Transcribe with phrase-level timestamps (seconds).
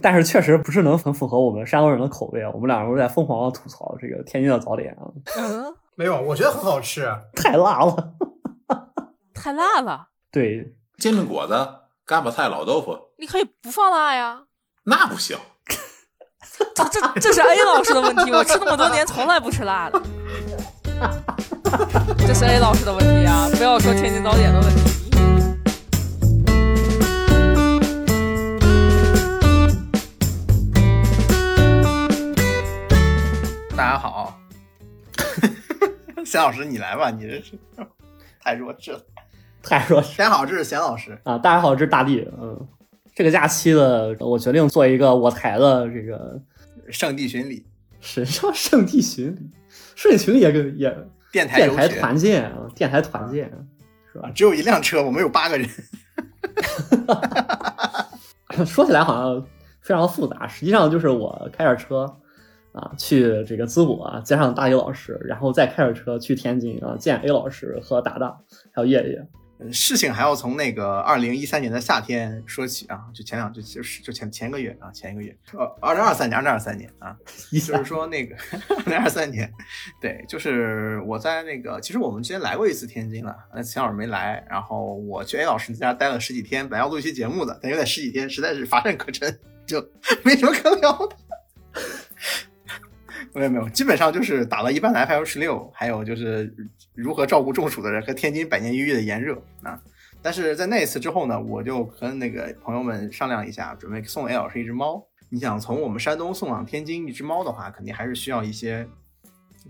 [0.00, 2.50] 但是确实不是能很符合我们山东人的口味啊。
[2.54, 5.02] 我们两个人在疯狂的吐槽这个天津的早点啊，
[5.38, 7.08] 嗯， 没有，我觉得很好吃。
[7.34, 8.14] 太辣了。
[9.34, 11.54] 太辣了，对，煎饼果子、
[12.04, 14.42] 嘎巴菜、老豆腐，你可以不放辣呀。
[14.84, 15.36] 那不行。
[16.74, 20.02] 这这这是 A 老师的问题，我吃那么多年从来不吃辣的。
[22.18, 24.97] 这是 A 老师的问题啊，不要说天津早点的问题。
[33.78, 34.36] 大家好，
[36.26, 37.56] 贤老师你来吧，你这是
[38.42, 39.00] 太弱智了。
[39.62, 41.16] 太弱智大家好，这是贤老师。
[41.22, 41.38] 啊！
[41.38, 42.28] 大家好，这是大地。
[42.40, 42.66] 嗯，
[43.14, 46.42] 这个假期的，我决定做一个我台的这个
[46.90, 47.64] 圣地巡礼，
[48.00, 49.48] 神上圣地巡礼，
[49.94, 50.92] 圣地巡礼也跟也
[51.30, 53.48] 电台电台游学团建啊，电台团建
[54.12, 54.28] 是吧？
[54.34, 55.70] 只有一辆车，我们有八个人。
[58.66, 59.46] 说起来好像
[59.80, 62.12] 非常复杂，实际上就是我开着车
[62.78, 68.38] 啊去这个淄博啊接上大一老师，然后再开着车去天津啊见 A 老师和达达
[68.72, 69.26] 还有叶叶。
[69.60, 77.16] 呃事情还要从那个二零一三年的夏天说起啊，就前两就就是就前前个月啊，前一个月，呃，二零二三年，二零二三年啊，
[77.50, 78.36] 一就是说那个
[78.68, 79.52] 二零二三年，
[80.00, 89.84] 对，就是我在那个，其实我们之前来过一次天津了，那钱老师没来，然后我去 A 老师家待了十几天，本来要录一期节目的，但有点十几天实在是乏善可陈，就
[90.22, 91.16] 没什么可聊的。
[93.34, 96.52] 没有没有，基本上就是打了一半的 F L 十六，还有就是
[96.94, 99.80] 如何照顾中暑的人和天津百年一遇的炎热啊。
[100.20, 105.06] 但是在那一次之后呢，我就跟那个朋友们商量一下，准备送 A 老师一只猫。
[105.30, 108.88] 你想从我们山东送往天津一只猫的话，肯定还是需要一些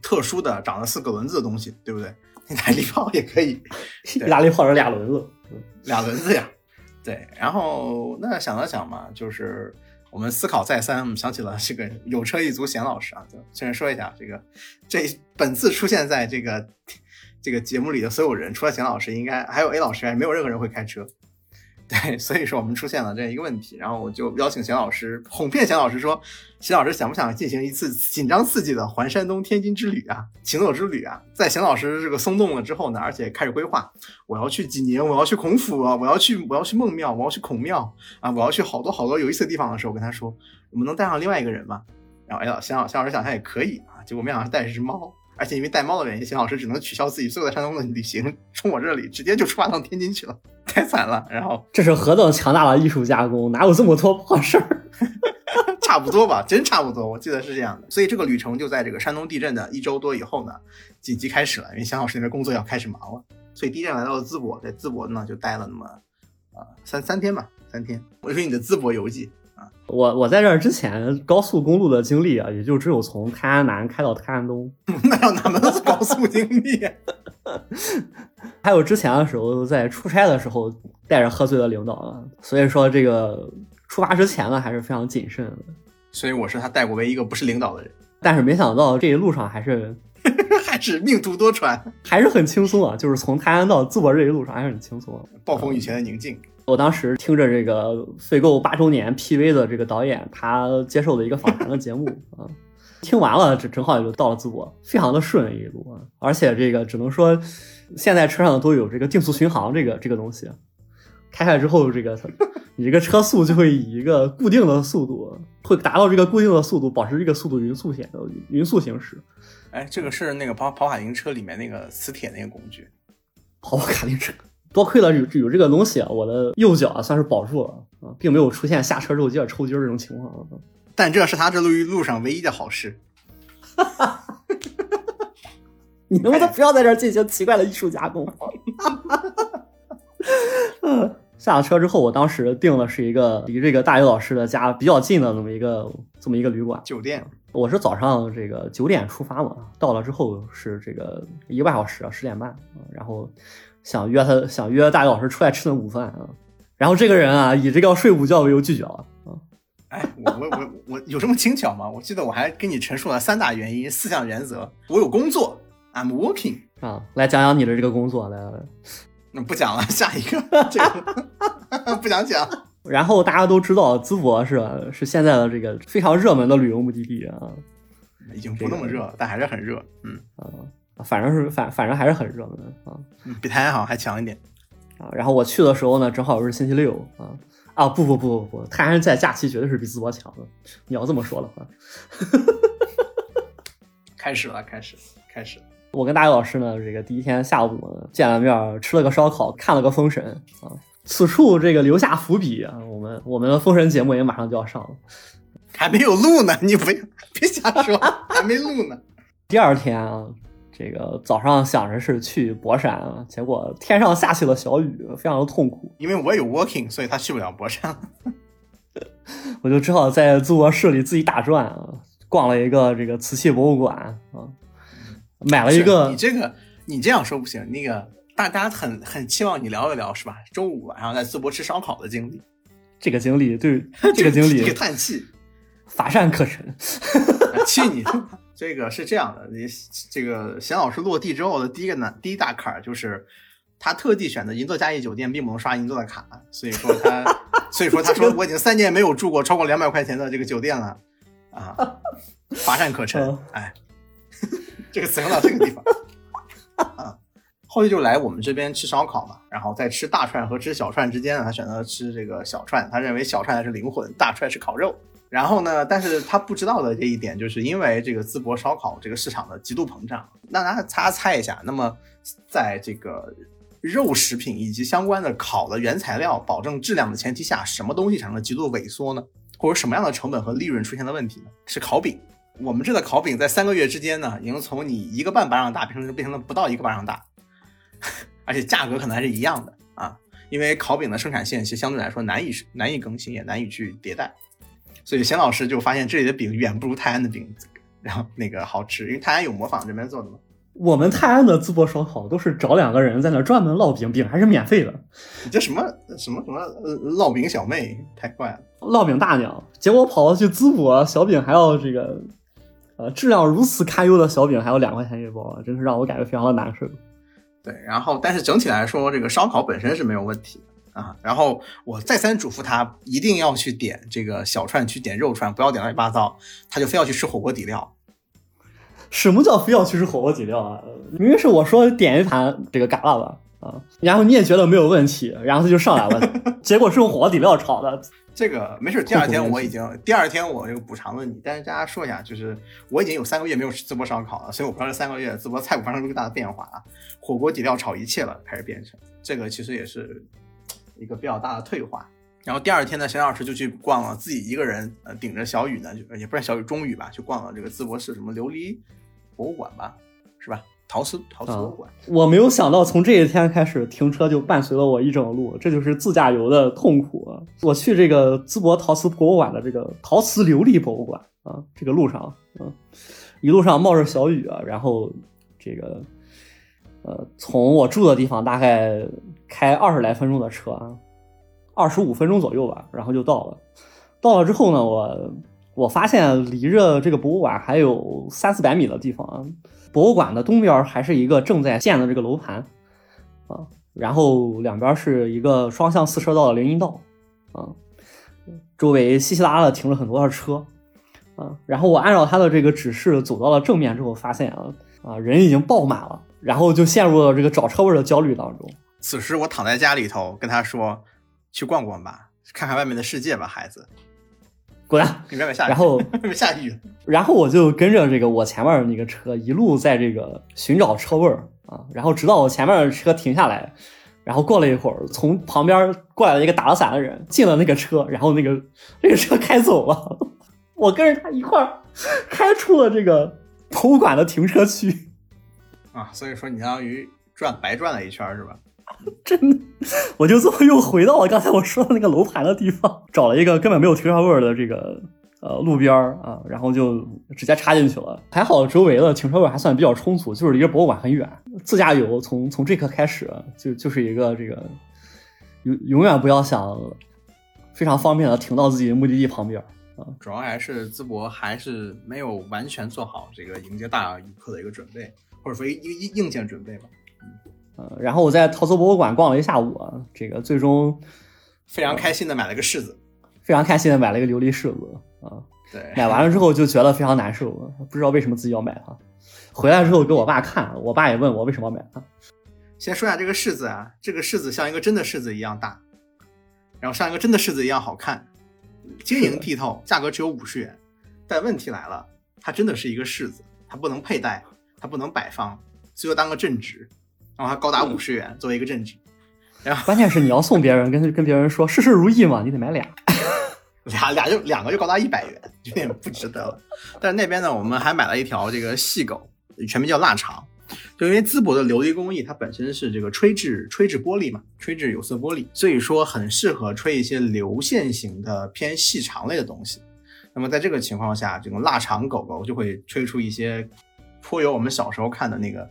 [0.00, 2.14] 特殊的长了四个轮子的东西，对不对？
[2.48, 3.62] 意大利炮也可以，
[4.14, 5.28] 意大利炮是俩轮子，
[5.84, 6.48] 俩轮子呀。
[7.04, 9.74] 对，然后那想了想嘛，就是
[10.10, 14.42] 我们思考再三，我们想起了这个有车一族贤老师啊，就先说一下这个
[14.88, 15.00] 这
[15.36, 16.68] 本次出现在这个
[17.42, 21.06] 这个节目里的所有人，除了贤老师，应该还有 A 老师，没有任何人会开车。
[21.88, 26.20] 对，所以说我们出现了这样一个问题，然后我就邀请贤老师哄骗贤老师说，
[26.60, 31.18] 贤老师想不想进行一次紧张刺激的环山东天津之旅啊，行走之旅啊？
[31.32, 33.90] 在贤老师这个松动了之后呢，而且开始规划，
[34.26, 37.90] 我要去济宁，我要去孔府啊，我要去我要去孟庙，我要去孔庙
[38.20, 40.36] 啊，我要去好多好多有意思的地方的时候，我跟他说，
[40.70, 41.80] 我们能带上另外一个人吗？
[42.26, 45.14] 然后哎呀，贤老贤老师想想也可以啊，结果没想到带一只猫。
[45.40, 50.36] 而且因为带猫的原因，贤老师只能取消自己所有在山东的旅行，冲我这里直接就出发到天津去了，
[50.72, 51.26] 太惨了。
[51.30, 54.84] 然后这是何等强大的艺术加工，哪有这么多破事儿？
[55.80, 57.90] 差不多吧，真差不多，我记得是这样的。
[57.90, 60.52] 所以这个旅程就在这个山东地震的一周多以后呢，
[61.00, 63.24] 紧急开始了，因为祥老师那边工作要开始忙了。
[63.54, 65.86] 所以第一站来到了淄博，在淄博呢就待了那么
[66.52, 68.02] 呃三三天吧，三天。
[68.20, 74.70] 我说你的淄博游记啊，我我在这儿之前高速公路的经历啊，也就只有从泰安南开到泰安东，
[75.02, 76.92] 那要哪门子高速经历啊？
[78.62, 80.72] 还有之前的时候在出差的时候
[81.08, 83.50] 带着喝醉的领导啊，所以说这个
[83.88, 85.56] 出发之前呢还是非常谨慎的。
[86.12, 87.90] 所以我是他带过唯一一个不是领导的人，
[88.20, 89.96] 但是没想到这一路上还是
[90.66, 95.20] 还是命途多舛，还是很轻松啊，就是从泰安到淄博这一路上还是很轻松、啊。
[95.44, 96.38] 暴风雨前的宁静。
[96.68, 102.06] 我当时听着这个废购八周年 PV 的这个导演他接受的一个访谈的节目
[102.36, 102.44] 啊，
[103.00, 107.40] 听完了正正好也就到了淄博，非常的顺一路啊，而且这个只能说
[107.96, 110.46] 现在车上都有这个定速巡航这个这个东西，
[111.32, 112.18] 开开之后这个
[112.76, 118.20] 你这个车速就会以一个固定的速度，会达到这个固定的速度，保持这个速度匀速线的
[118.50, 119.18] 匀速行驶。
[119.70, 122.86] 哎，这个是那个跑跑卡丁车里面那个磁铁那个工具，
[123.62, 124.34] 跑跑卡丁车。
[124.72, 130.46] 多亏了有有这个东西啊，我的右脚啊算是保住了啊，并没有出现下车之后接着抽筋儿这种情况。
[130.94, 132.98] 但这是他这路路上唯一的好事。
[136.08, 138.26] 你能不能不要在这儿进行奇怪的艺术加工？
[140.82, 147.24] 嗯，下了车之后，我当时订的是一个离这个大宇老师的家比较近的这么一个这么一个旅馆酒店。
[147.52, 153.30] 我是早上这个九点出发嘛，到了之后是这个一个半小时啊，十点半啊，然后。
[153.88, 156.28] 想约他，想约大姚老师出来吃顿午饭啊，
[156.76, 159.32] 然后这个人啊，以这个要睡午觉为由拒绝了啊。
[159.88, 161.88] 哎，我我我我有这么轻巧吗？
[161.88, 164.70] 我记得我还跟你陈述了三大原因、四项原则。
[164.88, 165.58] 我有工作
[165.94, 167.02] ，I'm working 啊。
[167.14, 168.60] 来讲讲你的这个工作，来来来。
[169.32, 170.38] 那不讲了，下一个
[170.70, 172.46] 这个 不想讲。
[172.84, 174.60] 然后大家都知道淄博是？
[174.92, 177.48] 是现在的这个非常热门的旅游目的地啊。
[178.34, 179.82] 已经不那么热，但还是很热。
[180.04, 180.44] 嗯啊。
[181.04, 182.96] 反正是反反正还是很热门啊，
[183.40, 184.36] 比泰安好像还强一点
[184.98, 185.08] 啊。
[185.12, 187.30] 然后我去的时候呢，正好是星期六啊，
[187.74, 190.42] 啊，不不不不不，泰安在假期绝对是比淄博强的。
[190.86, 191.66] 你要这么说的话，
[194.16, 195.02] 开始了，开始了，
[195.32, 195.64] 开始了。
[195.92, 200.72] 我跟大宇老师呢，这个第一天下午见了面，吃了个烧烤，看了个封神啊。
[201.04, 204.90] 此处这个留下伏笔啊，我们我们的封神节目也马上就要上了。
[205.74, 206.98] 还没有录呢，你不要
[207.32, 207.96] 别瞎说，
[208.28, 209.00] 还没录呢。
[209.48, 210.26] 第二天啊，
[210.78, 217.96] 这个早上想着是去博山啊，结果天上下起了小雨，非常的痛苦，因为我有 working，所以他去不了博山。
[219.60, 221.88] 我就只好在淄博市里自己打转啊，
[222.28, 223.96] 逛了一个这个瓷器博物馆
[224.32, 224.46] 啊，
[225.40, 226.54] 买了一个你这个，
[226.86, 227.68] 你这样说不行。
[227.72, 230.36] 那个大家很很期望你聊一聊，是吧？
[230.52, 232.40] 周五晚上在淄博吃烧烤的经历，
[233.00, 233.84] 这个经历，对
[234.14, 235.24] 这个经这历个叹气。
[235.88, 236.72] 乏善可陈。
[237.66, 238.04] 气你！
[238.58, 239.68] 这个是这样的，你
[240.10, 243.24] 这个贤老师落地之后的第一个难第一大坎儿就是，
[243.78, 247.24] 他特地选择银座嘉义酒店，并不能刷银座的卡，所以说他，
[247.70, 250.98] 所以说他说我已经三年没有住过超过两百块钱的这个酒店了，
[251.52, 251.76] 啊，
[252.56, 253.72] 乏善可陈嗯，哎，
[254.90, 255.84] 这个词用到这个地方，
[256.96, 257.16] 啊。
[257.68, 264.98] 后续就来我们这边吃烧烤嘛，然后在吃大串和吃小串之间呢，他选择吃这个小串，他认为小串才是灵魂，大串是烤肉。
[265.30, 270.26] 然后呢，但是他不知道的这一点，就是因为这个淄博烧烤这个市场的极度膨胀。
[270.48, 271.96] 那大家猜一下，那么
[272.48, 273.34] 在这个
[273.80, 279.22] 肉食品以及相关的烤的原材料保证质量的前提下，什么东西产生了极度萎缩呢？
[279.58, 281.46] 或者什么样的成本和利润出现了问题呢？
[281.66, 282.18] 是烤饼。
[282.60, 287.22] 我们这的烤饼在三个月之间呢，已经从你一个半巴掌大变成变成了不到一个巴掌大，
[288.44, 290.16] 而且价格可能还是一样的啊。
[290.48, 294.34] 因为烤饼的生产线其实相对来说难以难以更新，也难以去迭代，
[295.08, 297.48] 所以贤老师就发现这里的饼远不如泰安的饼，
[298.02, 300.36] 然后那个好吃，因为泰安有模仿这边做的嘛。
[300.74, 304.92] 我们泰安的淄博烧烤都是找两个人在那儿专门烙饼，饼还是免费的，
[305.46, 305.82] 你这什么
[306.18, 308.60] 什么什么呃烙饼小妹，太怪了。
[308.80, 309.64] 烙饼大娘。
[309.78, 312.20] 结果跑到去淄博，小饼还要这个，
[312.98, 316.86] 呃，质量如此堪忧的小饼还要两块钱一包啊，真是让我感觉非常的难受。
[317.64, 320.64] 对，然后但是整体来说，这个烧烤本身是没有问题的
[320.98, 321.16] 啊。
[321.22, 326.36] 然后我再三嘱咐他一定要去点这个小串，去点肉串，不要点乱七八糟。
[326.68, 327.94] 他就非要去吃火锅底料。
[329.10, 330.82] 什么叫非要去吃火锅底料啊？
[331.12, 338.00] 明明是我说点一盘这个嘎啦吧啊，然后你也觉得没有问题，然后他就上来了， 结果是用火锅底料炒的。
[338.34, 342.56] 这个没事，第二天我已经第二天我这个补偿了你，但是大家说一下，就是
[342.88, 346.78] 我已经有三个月没有吃淄博烧烤了，所以我不知道这三个月淄博菜谱发生了多大的变化啊。
[347.18, 350.24] 火锅底料炒一切了，开始变成这个，其实也是
[350.98, 352.08] 一个比较大的退化。
[352.44, 358.78] 然后第二天呢，沈老师就去逛了，自己一个人呃顶着小雨呢，就也不是小雨中雨吧，去逛了这个淄博市什么琉璃
[359.36, 359.94] 博物馆吧，
[360.38, 360.62] 是吧？
[360.90, 361.90] 陶瓷陶瓷博物馆。
[362.06, 367.36] 我没有想到从这一天开始，停车就伴随了我一整路，这就是自驾游的痛苦啊！
[367.60, 372.72] 我去这个淄博陶瓷博物馆的这个陶瓷琉璃博物馆啊，这个路上，嗯，
[373.42, 375.12] 一路上冒着小雨啊，然后
[375.58, 376.02] 这个
[377.08, 379.00] 呃，从我住的地方大概
[379.48, 380.94] 开二十来分钟的车啊，
[381.74, 383.56] 二十五分钟左右吧，然后就到了。
[384.20, 385.32] 到了之后呢，我
[385.74, 389.42] 我发现离着这个博物馆还有三四百米的地方啊。
[389.90, 392.56] 博物馆的东边还是一个正在建的这个楼盘
[393.46, 393.64] 啊，
[393.94, 397.00] 然后两边是一个双向四车道的林荫道
[397.52, 397.72] 啊，
[398.76, 400.62] 周围稀稀拉拉的停了很多的车
[401.36, 408.70] 啊，然后我按照他的这个指示走到了正面之后，发现啊啊人已经爆满了，然后就陷入了这个找车位的焦虑当中。
[409.00, 411.04] 此时我躺在家里头，跟他说
[411.52, 413.88] ：“去逛逛吧，看看外面的世界吧，孩子。
[414.86, 421.28] 滚蛋！”你外面下雨，然后 外面下雨，然后我就跟着这个我前面的那个车一路在这个寻找车位
[421.66, 423.72] 啊，然后直到我前面的车停下来，
[424.24, 428.50] 然后过了一会儿，从旁边过来了一个打了伞的人进了那个车，然后那个
[429.02, 430.18] 那个车开走了，
[430.74, 431.80] 我跟着他一块儿
[432.28, 435.07] 开出了这个博物馆的停车区，
[435.98, 438.56] 啊，所以说你相当于转白转了一圈是吧？
[439.24, 439.58] 真的，
[440.16, 445.02] 我就这么又回到了刚才我说的那个楼盘的地方，找了一个根本没有停车位的这个
[445.40, 448.22] 呃路边儿啊，然后就直接插进去了。
[448.30, 451.28] 还好周围的停车位还算比较充足，就是离着博物馆很远。
[451.64, 454.70] 自驾游从从这刻开始就就是一个这个
[455.64, 456.80] 永永远不要想
[457.74, 459.60] 非常方便的停到自己的目的地旁边
[459.96, 460.06] 啊。
[460.18, 466.88] 主要还是淄博还是没有完全做好这个迎接大游客的一个准备，或者说一个硬硬件准备吧。
[467.76, 471.00] 呃，然后我在陶瓷博物馆逛了一下午啊，这个最终
[471.66, 472.98] 非常开心的买了个柿子，
[473.42, 475.42] 非常开心的买了一个琉璃柿子啊。
[475.70, 477.50] 对，买完了之后就觉得非常难受，
[477.90, 478.96] 不知道为什么自己要买它。
[479.52, 482.02] 回来之后给我爸看，我爸也问我为什么要买它。
[482.78, 485.78] 先说一下这个柿子啊，这个柿子像一个真的柿子一样大，
[486.80, 488.26] 然后像一个真的柿子一样好看，
[489.04, 490.76] 晶莹剔透，价格只有五十元。
[491.26, 492.06] 但问题来了，
[492.40, 494.42] 它真的是一个柿子，它不能佩戴，
[494.80, 495.58] 它不能摆放，
[495.94, 496.88] 最多当个镇纸，
[497.36, 498.94] 然后它高达五十元作为一个镇纸，
[499.84, 502.86] 关键是你要送别人，跟跟别人说事事如意嘛，你得买俩。
[503.84, 506.60] 俩俩就两个就高达一百元，有点不值得了。
[507.00, 509.30] 但是那边呢，我们还买了一条这个细狗，
[509.66, 510.44] 全名叫腊肠。
[510.98, 519.80] 就因为淄博的琉璃工艺，它本身是这个吹制吹制玻璃嘛，吹制有色玻璃，所以说很适合吹一些流线型的偏细长类的东西。
[520.34, 523.66] 那么在这个情况下，这种腊肠狗狗就会吹出一些
[524.28, 525.70] 颇有我们小时候看的那个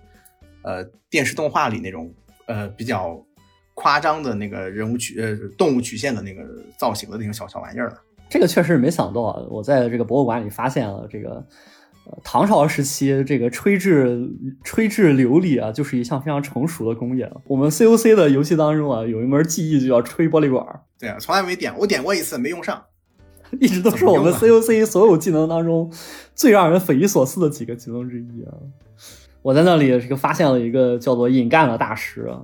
[0.64, 2.12] 呃电视动画里那种
[2.48, 3.24] 呃比较
[3.76, 6.44] 夸张的那个人物曲呃动物曲线的那个
[6.76, 8.02] 造型的那种小小玩意儿了。
[8.28, 9.46] 这个确实没想到啊！
[9.48, 11.36] 我在这个博物馆里发现了这个，
[12.08, 14.28] 呃，唐朝时期这个吹制
[14.64, 17.40] 吹制琉璃啊，就是一项非常成熟的工业了。
[17.46, 20.66] 我们 COC 的游戏当中啊，有一门技艺就叫吹玻璃管，
[21.00, 22.84] 对啊，从来没点，我点过一次没用上，
[23.60, 25.92] 一直都是我们 COC 所有技能当中
[26.36, 28.54] 最让人匪夷所思的几个技能之一啊！
[29.42, 32.42] 我在那里这个发现了一个叫做引干的大师啊，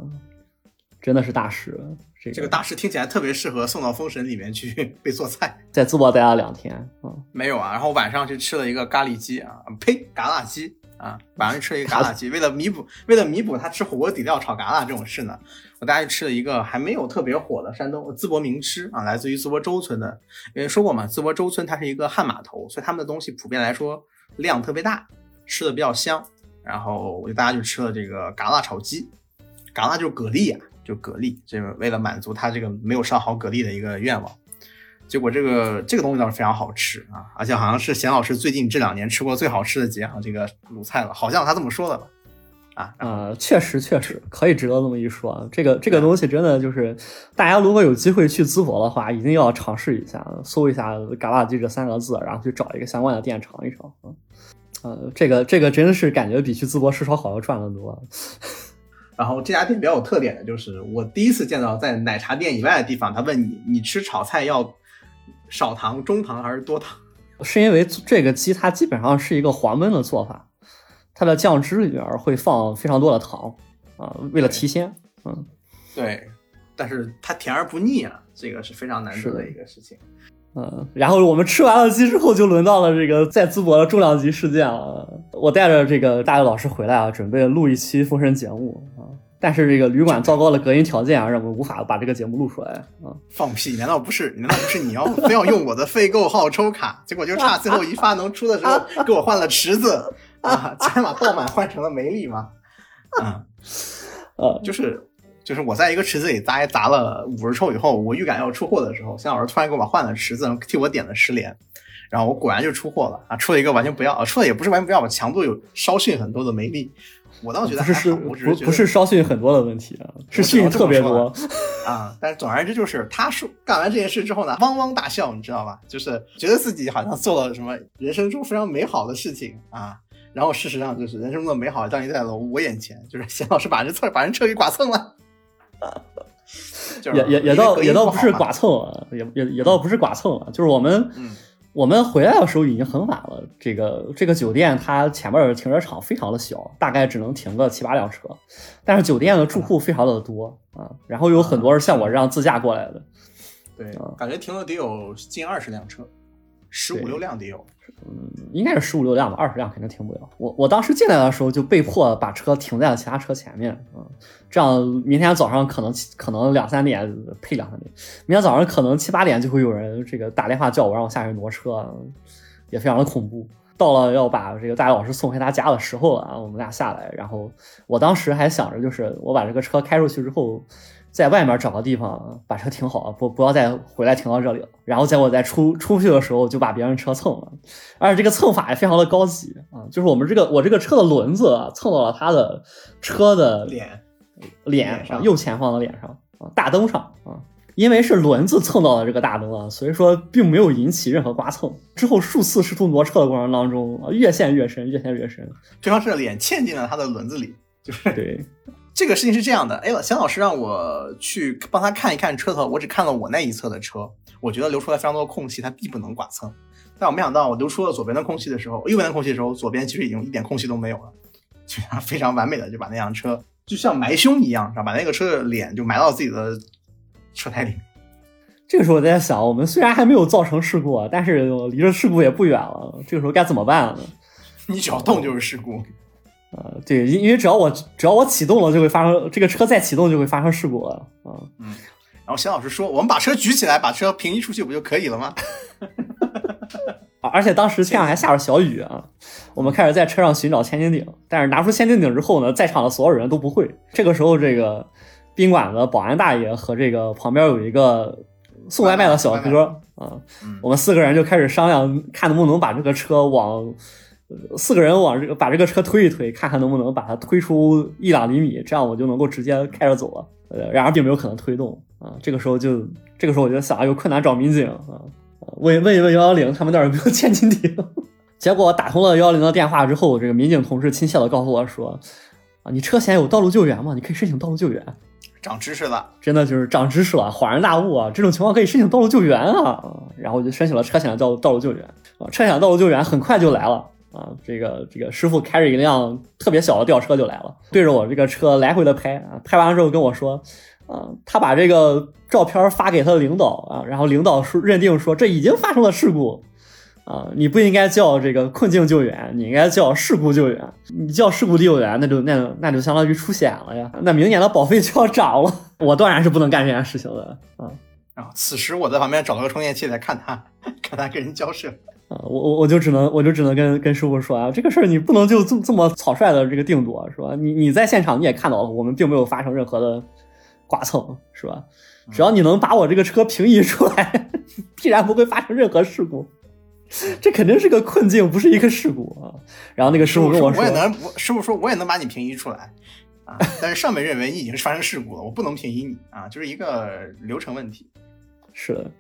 [1.01, 1.77] 真的是大师。
[2.21, 5.57] 这个这个大师听起来特别适合送到封神里面去被做菜。
[5.71, 12.29] 在淄博待了两天啊，没有啊，然后晚上去吃了一个咖喱鸡啊，呸，嘎啦鸡啊，晚上吃了一个嘎啦鸡。
[12.29, 15.37] 为了弥补，为了弥补他吃火锅底料炒嘎啦这种事呢，
[15.79, 20.17] 我大家吃了一个还没有特别火的山东淄博名吃啊，来自于淄博周村的。
[20.55, 24.01] 因为说过嘛，淄博周村它是一个旱码头，所以他们的东西普遍来说
[24.37, 25.05] 量特别大，
[25.45, 26.25] 吃的比较香。
[26.63, 29.09] 然后我就大家就吃了这个嘎啦炒鸡，
[29.73, 30.59] 嘎啦就是蛤蜊啊。
[30.85, 34.29] 就蛤蜊，这个为了满足他这个没有烧好蛤蜊的一个愿望，
[35.07, 42.07] 结果这个这个东西倒是非常好吃啊，而且好像是贤老师最近这两年吃过最好吃的几样这个卤菜了，好像他这么说的吧？
[42.75, 45.47] 啊啊，确实确实可以值得这么一说。
[45.51, 46.97] 这个这个东西真的就是
[47.35, 53.93] 大家如果有机会去淄博的话，一定要尝试一下，搜一下“嘎啦鸡”这三个字，然后去找一个相关的店尝一尝。
[54.81, 58.01] 呃，这个这个真的是感觉比去淄博吃烧烤要赚得多。
[59.15, 64.73] 然后这家店比较有特点的就是，我第一次见到在奶茶店以外的地方，他问你，你吃炒菜要
[65.53, 66.97] 少糖、中糖还是多糖？
[67.43, 70.49] 是因为这个鸡它基本上是一个黄焖的做法，
[71.13, 73.53] 它的酱汁里边会放非常多的糖
[73.95, 74.91] 啊，为了提鲜。
[75.25, 75.45] 嗯，
[75.93, 76.27] 对，
[76.75, 79.95] 但是它甜而不腻啊，这个是非常难得的一个事情。
[80.55, 85.07] 嗯，然后我们吃完了鸡之后，就轮到了这个在淄博的重量级事件了。
[85.33, 88.92] 我带着这个大学老师回来啊，准备录一期封神节目啊，
[89.43, 92.71] 但是这个旅馆糟糕的隔音条件啊，让我们无法把这个节目录出来
[93.03, 93.11] 啊。
[93.29, 93.75] 放屁！
[93.75, 94.33] 难道不是？
[94.37, 97.03] 难道不是你要非要用我的费购号抽卡？
[97.05, 102.47] 结果就差最后一发能出的时候，给我换了池子啊，才把爆满换成了梅丽吗？
[103.21, 103.43] 啊，
[104.39, 105.05] 呃，就是。
[105.43, 111.53] 就是我在一个池子里砸砸了五十抽以后，我预感要出货的时候，向老师突然给我换了池子，替我点了十连，
[112.09, 113.35] 然后我果然就出货了啊！
[113.35, 116.89] 出了一个完全不要，出了也不是完全不要吧，强度有稍逊很多的梅丽。
[117.41, 121.33] 我倒觉得不是不不是稍逊很多的问题啊，是逊特别多
[121.85, 122.15] 啊。
[122.19, 125.79] 但是总而言之，就是他说干完这件事之后呢，汪汪大笑，你知道吧？
[125.87, 129.97] 就是觉得自己好像做了什么人生中非常美好的事情啊。
[130.33, 135.15] 然后事实上就是人生中的美好降临在了我眼前，就是贤老师把人车把人车给剐蹭了。
[137.13, 141.09] 也也也倒也倒不是剐蹭啊，也也也倒不是剐蹭了，就是我们
[141.73, 143.43] 我们回来的时候已经很晚了。
[143.59, 148.29] 这个这个酒店它前面的停车场非常的小，大概只能停个七八辆车，
[148.85, 153.03] 但是酒店的住户非常的多啊，然后有很多是像我这样自驾过来的。
[153.75, 156.07] 对，感觉停了得有近二十辆车，
[156.69, 157.65] 十五六辆得有。
[158.05, 160.19] 嗯，应该是十五六辆吧，二十辆肯定停不了。
[160.37, 164.05] 我我当时进来的时候就被迫把车停在了其他车前面，嗯，
[164.49, 167.01] 这样明天早上可能可能两三点
[167.41, 167.91] 配两三点，
[168.25, 171.89] 明天早上可能七八点就会有人这个打电话叫我让我下去挪车，
[172.69, 173.47] 也非常的恐怖。
[173.77, 177.49] 到了要把这个大老师送回他家的时候了啊，我们俩下来，然后
[177.87, 180.63] 我当时还想着就是我把这个车开出去之后。
[181.13, 184.67] 在外面找个地方把车停好，不不要再回来停到这里了。
[184.83, 187.51] 然后在我再出出去的时候就把别人车蹭了，
[187.99, 192.63] 而且这个蹭法也非常的高级啊，就是我们这个我这个车的轮子蹭到了他的
[192.99, 194.01] 车的脸
[194.63, 197.37] 脸上右前方的脸上啊大灯上啊，
[197.75, 201.71] 因为是轮子蹭到了这个大灯啊，所以说并没有引起任何刮蹭。
[201.95, 205.47] 之后数次试图挪车的过程当中啊，越陷越深，越陷越深，
[205.79, 207.53] 对方是脸嵌进了他的轮子里，
[207.83, 208.43] 就是对。
[208.93, 214.09] 这个事情是这样的，哎，钱老师让我去帮他看一看车头，我只看了我那一侧的车，
[214.39, 216.53] 我觉得留出来非常多的空隙，它必不能剐蹭。
[216.99, 221.11] 但我没想到，我留出了左边的空隙的时候，右边的空隙的时候，左边其实已经一点空隙都没有了，
[221.65, 226.51] 就非常完美的就把那辆车就像埋胸一样，把那个车的脸就埋到自己的
[227.33, 227.73] 车胎里。
[228.67, 233.03] 这个时候我在想，我们虽然还没有造成事故，但是离着事故也不远了。
[233.07, 233.99] 这个时候该怎么办呢？
[234.67, 235.83] 你只要动就是事故。
[236.55, 241.41] 呃，对，因因为只要我只要我启动了，就会发生这个车再启动就会发生事故了啊。
[242.25, 245.33] 然后钱老师说：“我们把车举起来，把车平移出去，不就可以了吗
[247.19, 249.03] 啊而且当时天上还下着小雨啊，
[249.53, 253.69] 我们开始在车上寻找千斤顶，但是拿出千斤顶之后呢，在场的所有人都不会。
[253.91, 254.85] 这个时候，这个
[255.35, 258.17] 宾馆的保安大爷和这个旁边有一个
[258.69, 259.63] 送外卖的小哥
[259.95, 260.11] 啊
[260.43, 263.73] 嗯，我们四个人就开始商量，看能不能把这个车往呃
[264.57, 270.25] 四个人往这个把这个车推一推，看看能不能把它推出一两厘米，这样我就能够直接开着走了。
[270.49, 272.13] 呃，然而并没有可能推动啊。
[272.21, 272.85] 这个时候就
[273.17, 275.01] 这个时候我就想，有困难找民警啊，
[275.57, 277.75] 问问一问幺幺零，他们那儿有没有千斤顶？
[278.37, 281.99] 结果打通了幺幺零的电话之后，这个民警同志亲切的告诉我说
[282.63, 283.93] ：“啊，你车险有道路救援吗？
[283.93, 284.85] 你可以申请道路救援。？”
[285.41, 288.09] 长知识了，真的就是长知识了，恍然大悟啊！
[288.13, 289.83] 这种情况可以申请道路救援啊！
[290.15, 291.83] 然后我就申请了车险的道道路救援
[292.17, 294.29] 啊，车险道路救援很快就来了啊！
[294.43, 300.41] 这个这个师傅开着一辆特别小的吊车就来了，对着我这个车来回的拍啊，拍完了之后跟我说，
[300.87, 306.43] 啊，他把这个照片发给他的领导啊，然后领导说认定说这已经发生了事故。
[307.05, 310.73] 啊，你不应该叫这个困境救援，你应该叫事故救援。
[310.87, 313.91] 你叫事故救援，那就那那就相当于出险了呀。
[314.03, 317.67] 那明年的保费就要涨了， 我当然是不能干这件事情的啊
[318.15, 320.45] 然后此时我在旁边找了个充电器来看他，
[320.81, 321.73] 看他跟人交涉。
[322.13, 322.21] 啊！
[322.23, 327.35] 我我我就只能我就只能跟跟师傅说啊，这个事儿你不能就这么这么草率的这个定夺是吧？
[327.35, 330.03] 你你在现场你也看到了，我们并没有发生任何的
[330.67, 331.63] 剐蹭是吧？
[332.11, 334.29] 只要你能把我这个车平移出来，
[334.75, 336.25] 必然不会发生任何事故。
[337.19, 339.33] 这肯定是个困境，不是一个事故啊！
[339.73, 342.71] 然后那个师傅跟我说，我也能，师傅说我也能把你平移出来
[343.25, 346.87] 啊，但是上面认为你已经是发生事故了，我不能平移你啊，就是一个
[347.21, 347.87] 流程问题。
[348.53, 348.91] 是的，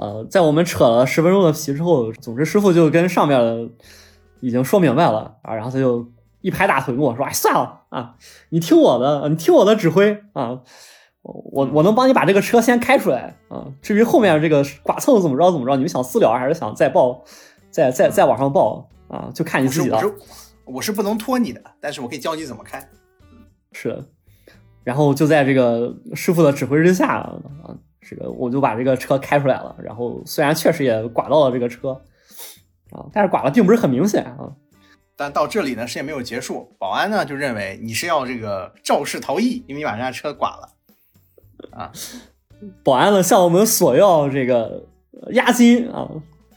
[0.00, 3.68] 呃，在我们扯了十分钟的皮之后，总之师傅就跟上面的
[4.40, 8.14] 已经说明白了啊，然后他就一拍大腿跟我说：“哎，算了啊，
[8.48, 10.62] 你听我的，你听我的指挥啊，
[11.20, 13.66] 我我能帮你把这个车先开出来啊。
[13.82, 17.22] 至于后面这个剐蹭怎么着怎么着，你们想私了还是想再报，
[17.70, 19.98] 再再再往上报啊，就看你自己了。
[19.98, 20.22] 我是我是
[20.64, 22.88] 我是不能拖你的，但是我可以教你怎么开。
[23.72, 24.02] 是，
[24.82, 29.74] 然后就在这个师傅的指挥之下啊，这个我就把这个车开出来了。
[29.82, 31.92] 然后虽然确实也剐到了这个车
[32.90, 34.52] 啊，但是剐的并不是很明显啊。
[35.16, 40.68] 但到这里呢，事情没有结束，保安呢就认为你是要这个肇事逃逸，因为你把人家车剐了。
[41.72, 41.92] 啊，
[42.82, 44.86] 保安呢向我们索要这个
[45.32, 46.08] 押金啊，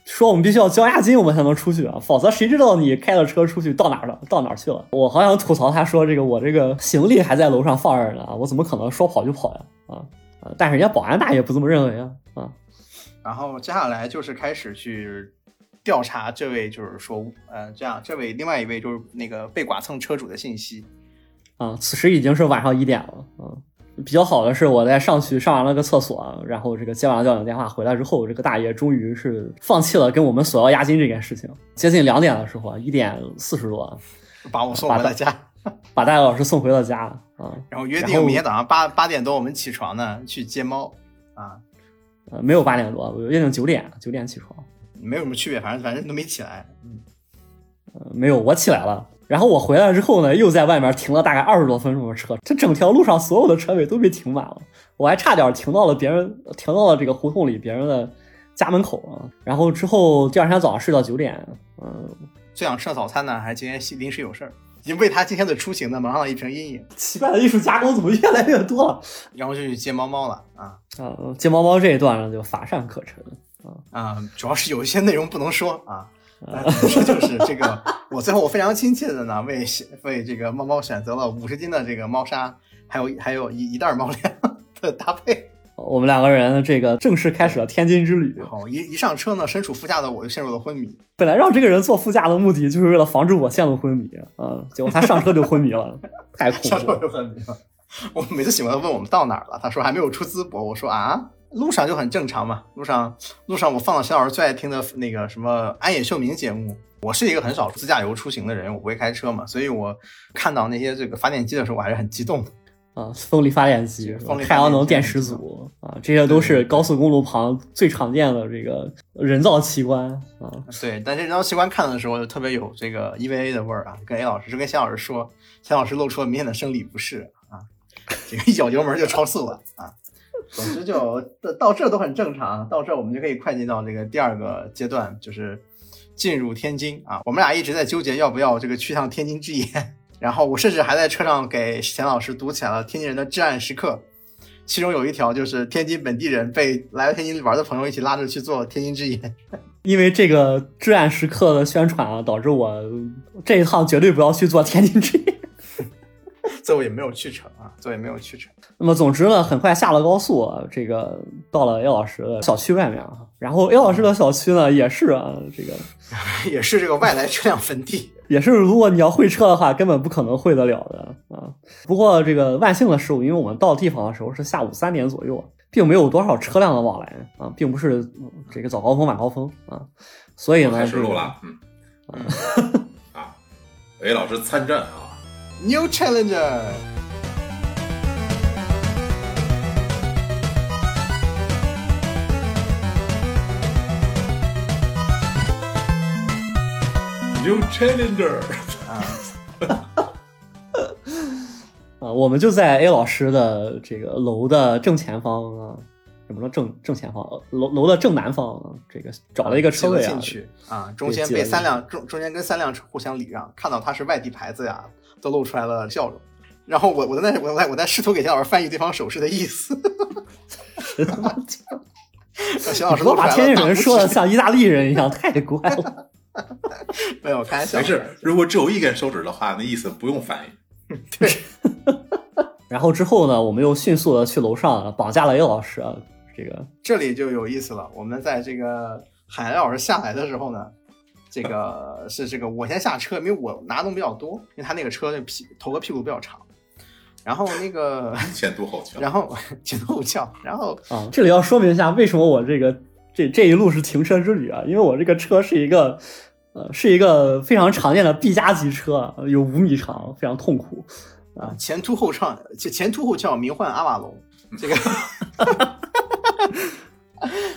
[0.06, 4.86] 说我们必须要交押金，我们才能出去啊，否则谁知道你开了车出去到哪儿了，到哪儿去了？
[4.92, 9.62] 我好想吐槽他说这个我这个行李还在楼上放着呢，我怎么可能说跑就跑呀？
[10.58, 12.50] 但是人家保安大爷不这么认为啊啊！
[13.24, 15.32] 然后接下来就是开始去
[15.84, 20.86] 调查这位，就是说，呃，这样这位另外一位就是那个被剐蹭车主的信息。
[21.58, 23.52] 啊，此时已经是晚上一点了啊。
[24.04, 31.48] 比较好的是，我在上去上完了个厕所，然后这个接完了交警电话回来之后，这个大爷终于是放弃了跟我们索要押金这件事情。
[31.76, 34.00] 接近两点的时候，一点四十多，
[34.52, 35.32] 把我送回了家，
[35.94, 37.00] 把大爷老师送回了家
[37.38, 37.52] 啊。
[37.70, 40.94] 然后约定明天早上八八点多我们起床呢去接猫
[41.34, 41.58] 啊。
[42.32, 44.56] 呃，没有八点多，我约定九点，九点起床，
[45.00, 46.66] 没有什么区别，反正反正都没起来。
[46.84, 47.00] 嗯，
[47.94, 49.06] 呃，没有，我起来了。
[49.28, 54.62] 然后我回来之后呢，又在外面停了大概二十多分钟的车，这整条路上所有的车位都被停满了，
[54.96, 58.10] 我还差点停到了别人停到了这个胡同里别人的
[58.56, 59.28] 家门口啊。
[59.44, 61.46] 然后之后第二天早上睡到九点，
[61.82, 62.10] 嗯，
[62.54, 66.86] 最想吃早餐呢，还今天临时有事儿，已经为他今天的出行呢蒙上了一层阴影。
[66.96, 69.02] 奇怪的艺术加工怎么越来越多了？
[69.34, 73.24] 然后就去接猫猫了啊啊，接猫猫这一段呢就乏善可陈
[73.64, 76.08] 啊啊，主要是有一些内容不能说啊。
[76.90, 79.66] 说就是这个，我最后我非常亲切的呢，为
[80.02, 82.54] 为这个猫猫选择了五十斤的这个猫砂，
[82.86, 85.53] 还有还有一一袋猫粮的搭配。
[85.86, 88.42] 我们两个人这个正式开始了天津之旅。
[88.42, 90.98] 好，一一上车呢，身处副驾的我就陷入了昏迷。
[91.18, 96.00] 本来让这个人坐副驾的目的就是为了防止我陷入昏迷啊，结果他上车就昏迷了，
[96.38, 96.80] 太恐怖了。
[96.80, 97.58] 上车就昏迷了。
[98.14, 101.30] 我每次喜欢问我们到哪儿了，他说还没有出淄博，我说啊。
[101.52, 103.16] 路上就很正常嘛，路上
[103.46, 106.76] 路上我放了小老师最爱听的那个什么安野秀明节目。
[107.04, 109.96] 我是一个很少自驾游出行的人，我不会开车嘛，所以我
[110.34, 112.52] 看到那些这个发电机的时候，我还是很激动的。
[112.94, 120.52] 啊，风力发电机、太阳能电池组啊，这些都是高速公路旁最常见的这个人造奇观啊。
[120.80, 123.96] 对，但这人造奇观看的时候就特别有这个 EVA 的味儿啊。
[124.06, 125.30] 跟 A 老师，就跟夏老师说，
[125.62, 127.58] 夏老师露出了明显的生理不适啊，
[128.30, 129.94] 这个一脚油门就超速了啊。
[130.52, 135.60] 总之就到到这都很正常，到这我们就可以快进到这个第二个阶段，就是
[136.16, 137.22] 进入天津啊。
[137.26, 144.02] 我们俩一直在纠结要不要这个去趟天津之眼，然后我甚至还在车上给钱老师读起来了天津人的至暗时刻，
[144.66, 149.36] 其中有一条就是天津本地人被来天津玩的朋友一起拉着去做天津之眼。
[149.84, 152.82] 因为这个至暗时刻的宣传啊，导致我
[153.44, 155.40] 这一趟绝对不要去做天津之眼。
[156.64, 158.52] 最后也没有去成啊，最后也没有去成。
[158.78, 161.20] 那么总之呢，很快下了高速，啊，这个
[161.52, 163.18] 到了 A 老师的小区外面啊。
[163.40, 165.74] 然后 A 老师的小区呢，也是啊，这个
[166.50, 171.52] 也是这个外来车辆坟地，也是如果你要会车的话，根本不可能会得了的啊。
[171.86, 178.10] 不过这个万幸的是，因为我们到地方的时候是下午三点左右，并没有多少车辆的往来啊，并不是
[178.50, 179.82] 这个早高峰晚高峰啊，
[180.36, 181.36] 所以呢，开始录了，
[182.14, 182.26] 嗯
[183.14, 183.36] 啊
[184.02, 185.03] ，A 老师参战啊。
[185.66, 186.62] New Challenger。
[197.46, 198.40] New Challenger
[198.90, 199.04] 啊
[202.00, 205.78] 啊，我们就在 A 老师的这个楼的正前方啊，
[206.28, 207.26] 怎么说正正前方？
[207.52, 214.84] 楼楼的正南方啊，这个找了一个车位啊进去啊，中间被三辆中中间跟三辆车互相礼让，看到他是外地牌子呀，
[215.24, 216.20] 都露出来了笑容。
[216.66, 219.76] 然后我我在我在我在试图给钱老师翻译对方手势的意思。
[222.74, 226.10] 钱老师都把天津人说的像意大利人一样，太怪了。
[227.22, 228.18] 没有开玩笑，没事。
[228.22, 230.96] 如果只有一根手指的话，那意思不用翻译。
[231.18, 231.30] 对。
[232.70, 235.82] 然后之后呢，我们又迅速的去楼上绑架了 A 老师。
[235.82, 235.96] 啊。
[236.36, 237.88] 这个这里就有意思了。
[237.94, 240.66] 我们在这个海老师下来的时候呢，
[241.34, 246.40] 这个是这个我先下车，因为我拿的东西比较多，因为他那个车那屁头和屁股比较长。
[247.24, 252.78] 然后那个 前凸后翘，然后前凸后翘，然后啊，这里要说明一下为什么我这个
[253.16, 255.98] 这这一路是停车之旅啊，因为我这个车是一个
[256.52, 260.86] 呃是一个非常常见的 B 加级车，有五米长，非常痛苦
[261.36, 264.16] 啊，前凸后翘，前前凸后翘，名唤阿瓦隆，
[264.60, 264.76] 这个，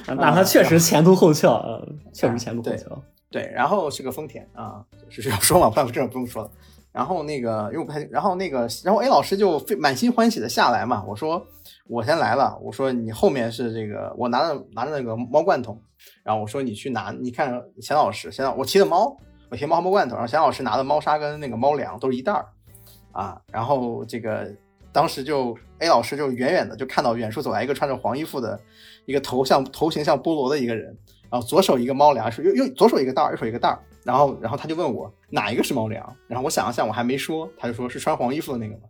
[0.16, 1.82] 那它确实前凸后翘啊，
[2.14, 6.50] 确实前凸后翘，对，然后是个丰田啊，是要说嘛，不然这不用说了。
[6.92, 11.04] 然后那个，因为不太，然后那个，然后 A 老师就满心欢喜的下来嘛。
[11.06, 11.46] 我说
[11.88, 15.78] 我先来了，我说你后面是这个，我拿着拿着那个猫罐头，
[16.22, 19.14] 然后我说你去拿，你看钱老师，钱老我骑的猫，
[19.50, 22.46] 我骑猫猫罐头，然后钱老师拿的猫砂跟那个猫粮都是一袋儿
[23.12, 23.38] 啊。
[23.52, 24.50] 然后这个
[24.90, 28.58] 当时就 A 老师就远远的就看到远处走来一个穿着黄衣服的
[29.04, 30.96] 一个头像头型像菠萝的一个人，
[31.30, 33.78] 然后左手一个猫粮，又又左手一个袋儿，右手一个袋儿。
[34.04, 38.82] 然后，然后他就问我哪一个是猫粮，然后我想了想，我还没说，他就说是穿黄衣服的那个吗？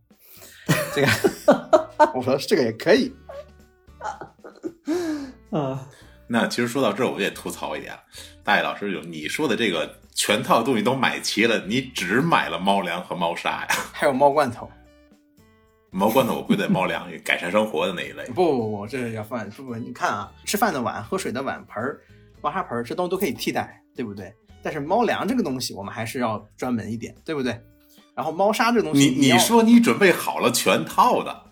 [0.94, 3.10] 这个， 我说这个也可以。
[5.50, 5.88] 啊，
[6.26, 7.98] 那其实说到这儿，我也吐槽一点，
[8.44, 13.68] 大爷老师，就你说的这个全套东西都买齐了，你只买了猫粮和猫砂呀？
[13.92, 14.70] 还有猫罐头？
[15.90, 18.22] 猫罐头我归在猫粮 改善生活的那一类。
[18.34, 22.00] 不不不，这是要饭不不，你看啊，吃饭的碗、喝水的碗盆儿、
[22.46, 24.32] 猫砂盆儿，这东西都可以替代，对不对？
[24.62, 27.60] 但是猫粮这个东西，我们还是要专门一点，对不对？
[28.14, 31.42] 然后猫砂这个东西，你你说你准备好了全套的？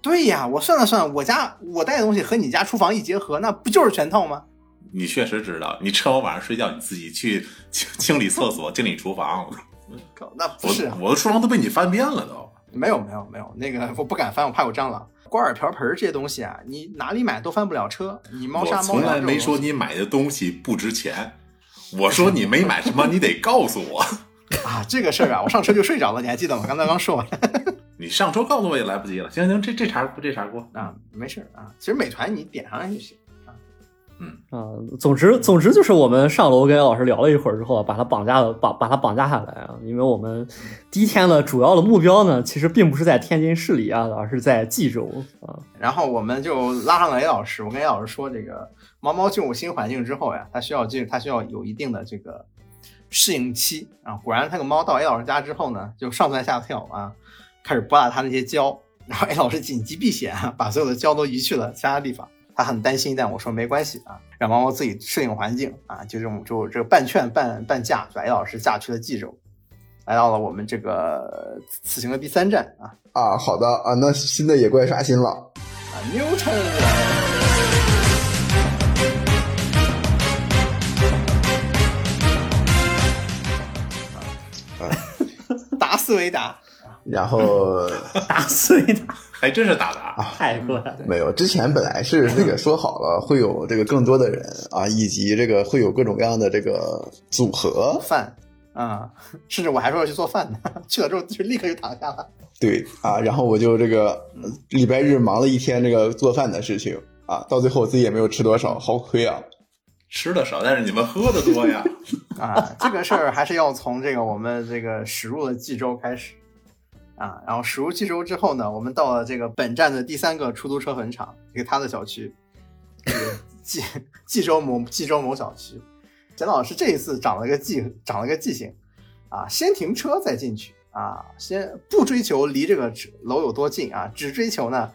[0.00, 4.44] 对呀，我算了算，我家我带的东西和你家厨房一结合，那不就是全套吗？
[4.92, 9.50] 你确实知道，你趁我晚上睡觉，你自己去清清理厕所、清理厨房。
[10.14, 12.48] 靠那不是，我的厨房都被你翻遍了都。
[12.72, 15.04] 没有没有没有，那个我不敢翻，我怕有蟑螂。
[15.34, 18.22] 锅碗瓢盆这些东西啊，你哪里买都翻不了车。
[18.30, 21.32] 你猫砂、猫粮，从来没说你买的东西不值钱。
[21.98, 23.98] 我说你没买什么，你得告诉我
[24.64, 24.86] 啊！
[24.88, 26.62] 这个事儿啊，我上车就睡着了，你还记得吗？
[26.68, 27.26] 刚才刚说完，
[27.98, 29.28] 你上车告诉我也来不及了。
[29.28, 31.66] 行行，这这茬不这茬过啊，没事啊。
[31.80, 33.23] 其实美团你点上来就行啊。
[34.20, 39.74] 嗯啊，总之总之就是我们上楼跟老师聊了一会儿之后，把他绑架了，把把他绑架下来啊。
[39.82, 40.46] 因为我们
[40.90, 45.58] 第一天的主要的目标呢，其实并不是在天津市里啊，而是在冀州啊。
[45.78, 48.70] 然后我们就拉上了 A 老师，我跟 A 老师说这个。
[49.00, 52.42] 猫猫进入新环境之后呀，它需要进，它需要有一定的这个
[53.10, 54.14] 适应期啊。
[54.24, 57.12] 果然，那个猫到 A 老师家之后呢，就上蹿下跳啊，
[57.62, 58.78] 开始拨打它那些胶。
[59.06, 62.26] 然后 A 老师紧急避险，把所有的胶都移去了其他地方。
[62.56, 66.04] 他很担心，但我说没关系啊，让猫猫自己适应环境啊。
[66.04, 69.36] 就这种，就这个半劝半半驾，把 A 老师驾去了冀州，
[70.06, 72.94] 来到了我们这个此行的第三站啊。
[73.12, 76.54] 啊，好的啊，那新的野怪刷新了啊，Newton。
[85.78, 86.56] 达斯维达，
[87.04, 87.88] 然后
[88.28, 90.22] 打碎它，还真是打打。
[90.36, 90.96] 太过了。
[91.06, 98.34] 没有，之前本来是那个说好了会有这个更多的人啊，以及这个会有各种各样的这个组合，饭
[98.72, 99.08] 啊、
[99.48, 102.28] 甚至我还说要去做饭呢，去了之后就立刻就躺下了。
[102.58, 104.10] 对啊，然后我就这个
[104.42, 109.40] 呃礼拜日忙了一天这个做饭的事情啊，到最后我自己也没有吃多少，好亏啊！
[110.10, 111.84] 吃的少，但是你们喝的多呀。
[112.38, 116.32] 啊，这个事儿还是要从这个我们这个驶入了冀州开始
[117.16, 122.34] 啊，然后驶入冀州之后呢，我们到了这个本站的第三个出租车坟场，这个他的小区，
[123.04, 123.80] 这个冀
[124.26, 125.80] 冀州某济州某小区。
[126.34, 128.74] 简老师这一次长了个记，长了个记性
[129.28, 134.90] 啊，先停车再进去啊，先不追求离这个楼有多近啊，只追求呢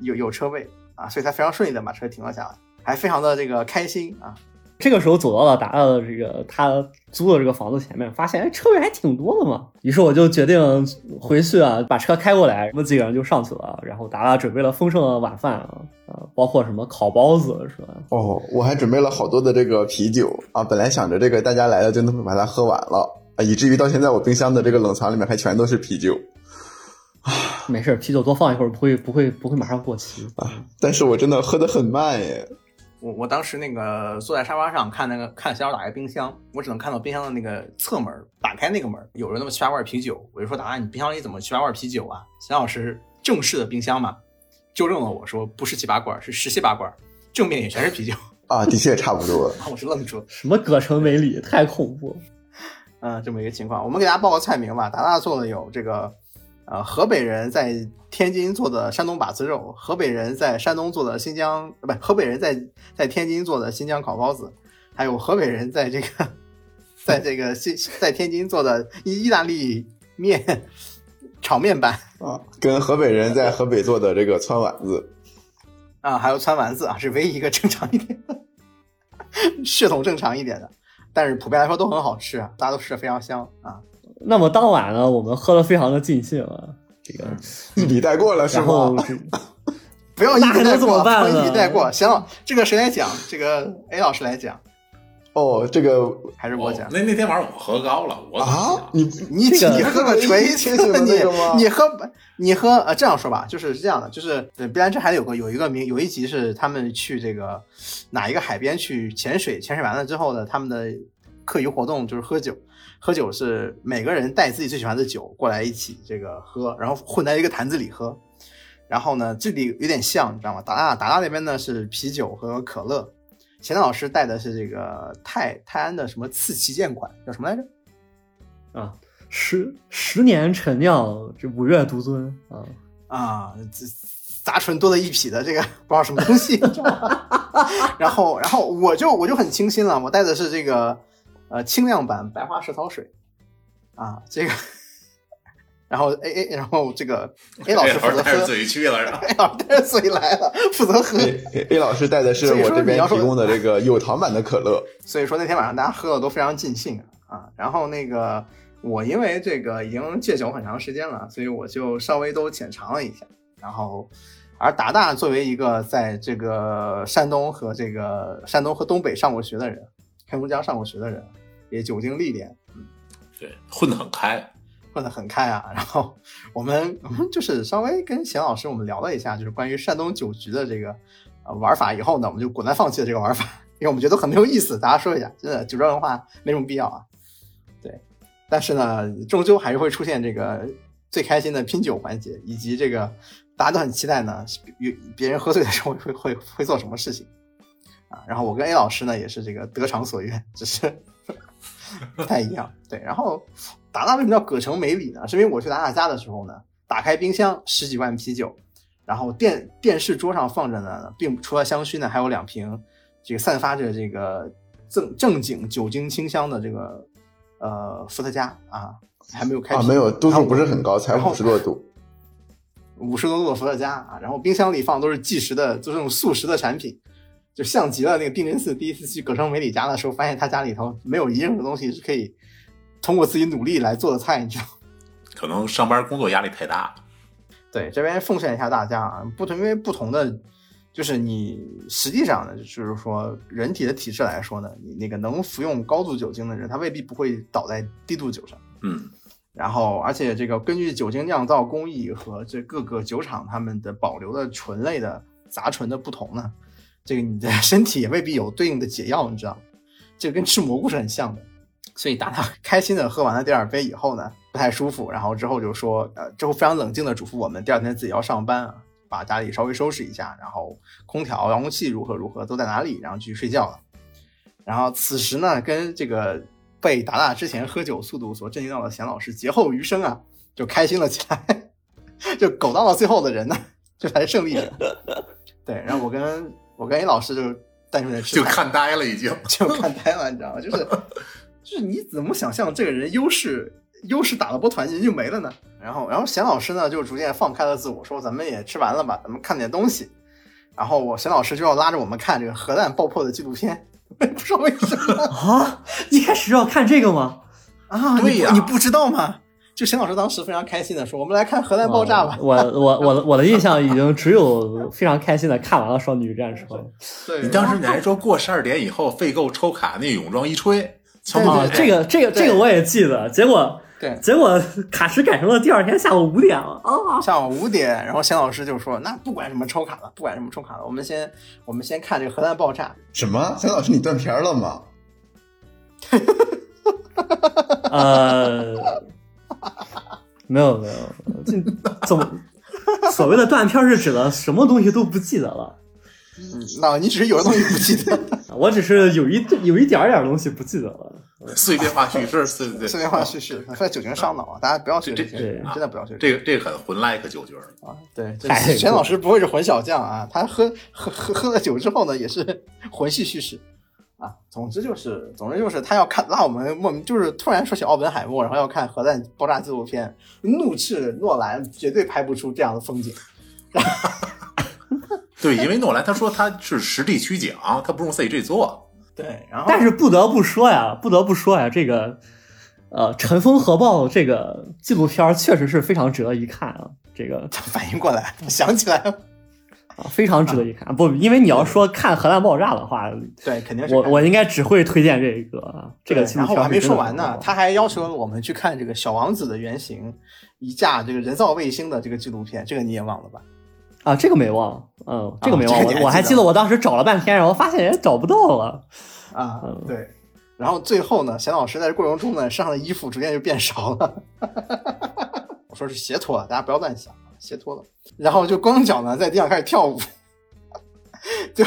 [0.00, 4.34] 有有车位啊，所以他非常顺利的把车停了下来，还非常的这个开心啊，
[4.78, 10.86] 这个时候走到了达达的这个他租的这个房子前面，发现哎车位还挺多的嘛，于是我就决定
[11.18, 17.88] 回去啊，把车开过来，我们几个人就上去了，然后达达准备了丰盛的晚饭啊，呃，包括什么烤包子是吧？
[18.10, 26.14] 哦，我还准备了好多的这个啤酒啊，本来想着这个大家来了就能把它喝完了啊，以至于到现在我冰箱的这个冷藏里面还全都是啤酒
[27.66, 30.24] 没事，啤酒多放一会儿不会不会不会马上过期。
[30.36, 32.46] 啊，但是我真的喝得很慢耶。
[33.00, 42.22] 我我当时那个坐在沙发上看那个看小打开冰箱，我只能看到冰箱的那个侧门，打开那个门有着那么七八罐啤酒，我就说达达，你冰箱里怎么七八罐啤酒啊？
[42.40, 44.16] 小老师正式的冰箱嘛，
[44.74, 46.90] 纠正了我说不是七八罐，是十七八罐，
[47.32, 48.14] 正面也全是啤酒，
[48.48, 49.50] 啊，的确差不多。
[49.56, 52.16] 然 后我是愣住了，什么葛城美里，太恐怖了。
[53.00, 53.84] 嗯，这么一个情况。
[53.84, 56.12] 我们给大家报个菜名吧，达达做的有这个，
[56.66, 62.60] 呃，河北人在天津做的山东把子肉，河北人在山东做的新疆，呃，不，河北人在
[62.96, 64.52] 在天津做的新疆烤包子，
[64.94, 66.08] 还有河北人在这个，
[67.04, 70.64] 在这个新在天津做的意意大利面
[71.40, 75.08] 炒面版啊， 跟河北人在河北做的这个汆丸子，
[76.02, 78.40] 啊，还有汆丸子啊，是唯一一个正常一点的，
[79.64, 80.68] 血统正常一点的，
[81.12, 83.80] 但是普遍来说都很好吃啊，大家都吃的非常香啊。
[84.20, 86.64] 那么当晚呢，我们喝的非常的尽兴啊，
[87.02, 87.24] 这个，
[87.74, 88.94] 一笔带过了是吗？
[90.14, 91.92] 不要一那还能怎么笔带过，不要办呢一笔带过。
[91.92, 93.08] 行了，这个谁来讲？
[93.28, 94.58] 这个 A 老师来讲，
[95.34, 96.86] 哦，这个还是我讲？
[96.86, 101.84] 哦那那天晚上我喝高了，我啊，你你这个你喝个锤 子，清醒的你那个吗你喝
[102.38, 107.62] 你喝呃这样说吧，就是是这样的，就是呃碧蓝镇还有个有一个名有一集是他们去这个
[108.08, 110.86] 哪一个海边去潜水，潜水完了之后呢，他们的
[111.44, 112.56] 课余活动就是喝酒，
[112.98, 118.18] 喝酒是每个人带自己最喜欢的酒过来一起这个喝，然后混在一个坛子里喝。
[118.88, 120.62] 然后呢，这里有点像，你知道吗？
[120.62, 123.12] 达达达达那边呢是啤酒和可乐，
[123.60, 127.62] 钱老师带的是这个泰泰安的什么次旗舰款，叫什么来着？
[128.72, 128.94] 啊，
[129.28, 132.62] 十十年陈酿，这五月独尊啊，
[133.08, 133.84] 啊，这
[134.44, 136.60] 杂醇多了一匹的这个不知道什么东西？
[137.98, 140.96] 然后，然后我就我就很清新了，我带的是这个
[141.56, 143.10] 呃轻量版白花蛇草水
[143.94, 144.52] 啊，这个，
[145.88, 147.34] 然后 A A，然后这个
[147.66, 151.18] A 老师负责 带着喝嘴去了？，A 老师带着嘴来了，负责喝。
[151.18, 154.84] A 老师带的是我这边提供的这个有糖版的可乐。
[155.00, 157.36] 所以说那天晚上大家喝的都非常尽兴啊。
[157.36, 158.44] 啊然后那个
[158.82, 163.24] 我因为这个已经戒酒很长时间了，所以我就稍微都浅尝了一下。
[163.58, 164.06] 然后，
[164.58, 169.82] 而达达作为一个在这个山东和这个山东和东北上过学的人，
[170.28, 171.24] 黑龙江上过学的人，
[171.70, 172.86] 也酒精历练，嗯
[173.38, 174.52] 对，混得很开。
[174.92, 175.70] 混得很开啊。
[175.74, 176.16] 然后
[176.54, 180.96] 我们我们就是稍微跟贤老师我们聊了一下，就是关于山东酒局的这个
[181.44, 183.44] 呃玩法以后呢，我们就果断放弃了这个玩法，
[183.78, 184.78] 因为我们觉得很没有意思。
[184.78, 187.04] 大家说一下，真的酒庄文化没什么必要啊。
[187.82, 188.00] 对，
[188.48, 190.66] 但是呢，终究还是会出现这个
[191.10, 193.12] 最开心的拼酒环节，以及这个
[193.54, 194.46] 大家都很期待呢，
[194.78, 197.26] 别别人喝醉的时候会会会做什么事情
[198.08, 198.24] 啊。
[198.26, 201.02] 然后我跟 A 老师呢也是这个得偿所愿，只是
[202.16, 202.70] 不太一样。
[202.88, 203.42] 对，然后
[203.92, 205.26] 达达为什么叫葛城美里呢？
[205.26, 206.54] 是因为我去达达家的时候呢，
[206.86, 208.54] 打开冰箱十几罐啤酒，
[209.04, 212.80] 然后电电视桌上放着呢，并除了香薰呢，还有两瓶
[213.22, 214.50] 这个散发着这个
[214.88, 217.06] 正正经酒精清香的这个
[217.58, 218.94] 呃伏特加啊，
[219.32, 221.82] 还没有开啊，没有，度数不是很高，才五十多度。
[222.98, 226.98] 五十多度的伏特加啊，然后冰箱里放都是即食的，就是那种速食的产品，
[227.56, 232.32] 就像极了那个定真寺第一次去葛城美里家的时候，发现他家里头没有一样的东西是可以
[233.00, 234.64] 通过自己努力来做的菜，你知道？
[235.34, 236.94] 可能上班工作压力太大，
[237.72, 240.38] 对，这边奉劝一下大家啊，不同因为不同的，
[240.92, 248.58] 就是你实际上呢，就是说人体的体质来说呢，你那个能服用高度酒精的人，他未必不会倒在低度酒上。
[248.82, 249.10] 嗯，
[249.54, 256.52] 然后，而且这个根据酒精酿造工艺和这各个酒厂他们的保留的醇类的杂醇的不同呢，
[257.06, 259.58] 这个你的 身体也未必有对应的解药，你知道吗？
[260.18, 261.40] 这个跟吃蘑菇是很像的。
[261.94, 268.74] 所以达达 开心的喝完了第二杯以后呢，不太舒服，然后之后就说，呃，之后非常冷静的嘱咐我们第二天自己要上班啊，
[269.08, 273.80] 把家里稍微收拾一下，然后空调、遥控器如何如何都在哪里，然后去睡觉了。
[274.64, 276.42] 然后此时呢，跟这个
[276.80, 280.20] 被达达之前喝酒速度所震惊到的贤老师劫后余生啊，
[280.54, 281.70] 就开心了起来，
[282.36, 283.56] 就苟到了最后的人呢，
[283.96, 284.72] 就才是胜利者。
[285.64, 287.58] 对，然后我跟我跟 A 老师就是
[287.90, 289.34] 单纯的吃就看呆了已经。
[289.48, 290.60] 就看呆了，你知道吗？
[290.60, 290.86] 就是
[291.64, 293.72] 就是你怎么想象这个人优势
[294.04, 295.52] 优势打了波团人就没了呢？
[295.80, 300.10] 然后然后贤老师呢就逐渐放开了自我，说咱们也吃完了吧，咱们看点东西。
[300.76, 303.86] 然后我贤老师就要拉着我们看这个核弹爆破的纪录片，
[304.18, 307.40] 不知道为什么啊，一开始要看这个吗？
[307.88, 308.20] 啊？
[308.20, 309.40] 对呀你不知道吗？
[309.76, 312.38] 就邢老师当时非常开心的说：“我们来看核弹爆炸吧。
[312.40, 316.64] 我我我的我的印象已经只有非常开心的看完了《少女与战车》
[317.26, 324.58] 对，你当时你还说过十二点以后废购抽卡那泳装一吹，瞧对这个这个这个我也记得，结果对结果
[324.90, 327.20] 卡时改成了第二天下午五点了啊！
[327.20, 331.30] 下午五点，然后邢老师就说：“那不管什么抽卡了，不管什么抽卡了，我们先
[331.66, 332.96] 我们先看这个核弹爆炸。
[333.12, 333.54] 什么？
[333.58, 334.80] 邢老师，你断片儿了吗？
[337.90, 338.74] 呃，
[340.46, 340.94] 没有没有，
[341.44, 341.52] 这
[342.06, 342.30] 怎么
[343.12, 345.78] 所谓的断片是指的什么东西都不记得了？
[346.38, 348.18] 嗯，那你只是有的东西不记得。
[348.56, 351.12] ”我只是有一有一点点东西不记得了。
[351.54, 354.58] 碎片化叙事，对对对，碎片化叙事，说酒精上脑啊！
[354.60, 357.94] 大家不要学这些，对真的不要学这个这个很混 like 酒局儿，啊！
[358.14, 363.60] 对，这太钱老师不会是混小将啊，他喝喝喝喝了酒之后呢，也是混系叙事
[364.18, 364.34] 啊。
[364.50, 373.12] 总之就是，总之就是他要看拉我们莫名就是突然说起奥本海默，然后要看核弹爆炸纪录片，怒斥诺兰绝对拍不出这样的风景。
[375.42, 382.18] 对，因为诺兰他说他是实地取景，他不用 CG 做，对，然后但是不得不说呀，不得不说呀，这个
[382.88, 389.18] 呃《尘封核爆》这个纪录片确实是非常值得一看啊，这个他 反应过来，想起来了，
[389.96, 390.94] 啊非常值得一看。
[390.94, 393.10] 不，因为你要说看核弹爆炸的话，
[393.44, 400.14] 对，肯定是我我应该只会推荐这个啊，这个然后我还没说完呢，他还要求我们去看这个小王子的原型，
[400.58, 403.40] 一架这个人造卫星的这个纪录片，这个你也忘了吧？
[404.04, 408.84] 啊，这个没忘，嗯，这个没忘，这个还我我还记得我当时找了半天，然后发现也找不到了。
[409.32, 410.08] 啊嗯，对。
[410.56, 414.22] 然后最后呢，贤老师在这过程中呢，身上的衣服逐渐就变少了。
[415.68, 417.84] 我说是鞋脱了，大家不要乱想啊，鞋脱了。
[418.16, 420.00] 然后就光脚呢在地上开始跳舞，
[421.54, 421.64] 就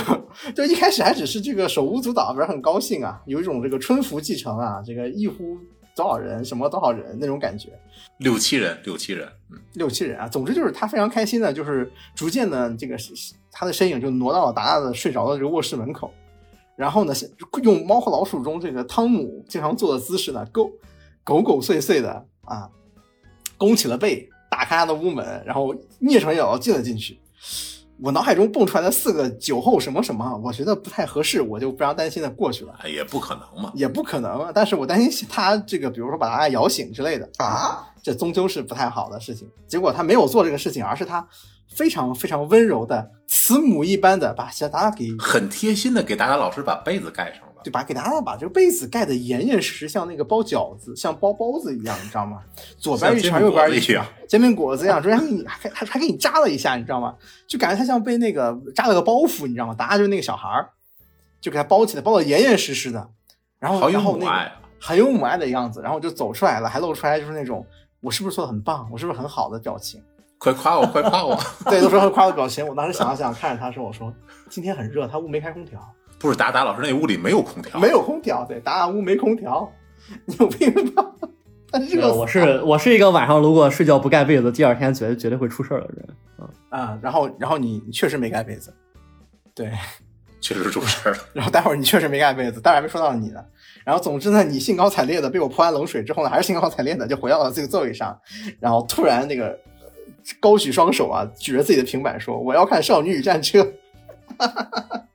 [0.55, 5.57] 就一开始还只是这个手舞足蹈，不是很高兴啊，有一种这个春服继承啊，这个一呼
[5.95, 7.69] 多少人，什么多少人那种感觉。
[8.19, 12.97] 六七人，六七人，嗯，六七人啊，总之就是他非常开心的，就是逐渐的这个
[13.51, 16.13] 他的身影就挪到了达达的睡着的这个卧室门口，
[16.75, 17.13] 然后呢，
[17.63, 20.71] 用《猫和老鼠》中这个汤姆经常做的姿势呢，勾
[21.23, 22.69] 狗狗祟祟的啊，
[23.57, 24.29] 弓起了背，
[24.59, 27.17] 打开他的屋门，然后蹑手蹑脚地进了进去。
[28.01, 34.51] 我脑海中蹦出来的四个酒后什么什么，我觉得不太合适，我就非常担心的过去了，哎也不可能嘛，也不可能啊。
[34.53, 39.49] 但是我担心他这个，比如说把他摇醒之类的，啊，这终究是不太好的事情。
[39.65, 41.25] 结果他没有做这个事情，而是他
[41.73, 47.63] 非常非常温柔的慈母一般的把小达达给很贴心的给达达老师把被子盖上了。
[47.63, 52.41] 就把给大家把这个被子盖得严严实实，像那个包饺子、像包包子一样，你知道吗？
[52.77, 57.15] 左边一圈，右边一圈，煎饼果子一样，中间还给你还还还给你扎了一下，你知道吗？
[57.47, 59.75] 就感觉他像被那个扎了个包袱，你知道吗？
[59.77, 60.69] 大家就是那个小孩儿，
[61.41, 63.09] 就给他包起来，包得严严实实的。
[63.59, 64.51] 然后然后那！
[64.81, 67.65] 很有母爱的样子，然后就走出来了，还露出来就是那种
[67.99, 70.01] 我是不是做的很棒，我是不是很好的表情。
[70.37, 71.37] 快夸我，快夸我！
[71.65, 72.65] 对，都说很夸的表情。
[72.65, 74.13] 我当时想了想，看着他说：“我说
[74.49, 75.77] 今天很热，他屋没开空调，
[76.19, 78.45] 不是达达老师那屋里没有空调，没有空调。
[78.45, 79.71] 对，达达屋没空调，
[80.25, 81.05] 你有病吧？
[81.71, 86.09] 他热死我是我是一个晚上如果睡觉不盖被子，第二天绝对绝对会出事儿的人。
[86.69, 88.73] 啊、然后然后你你确实没盖被子，
[89.53, 89.71] 对，
[90.41, 91.19] 确实出事儿了。
[91.33, 93.43] 然后待会儿你确实没盖被子，待会儿还没说到你呢。
[93.85, 98.19] 然后总之呢，你兴高采烈的被我泼完冷水之后呢，还是兴高采烈的就回到了这个座位上，
[98.59, 99.87] 然后突然那个呃
[100.39, 103.61] 高举双手啊，举着自己的平板说：“我要看《少女与战车》
[104.37, 105.01] 然后。”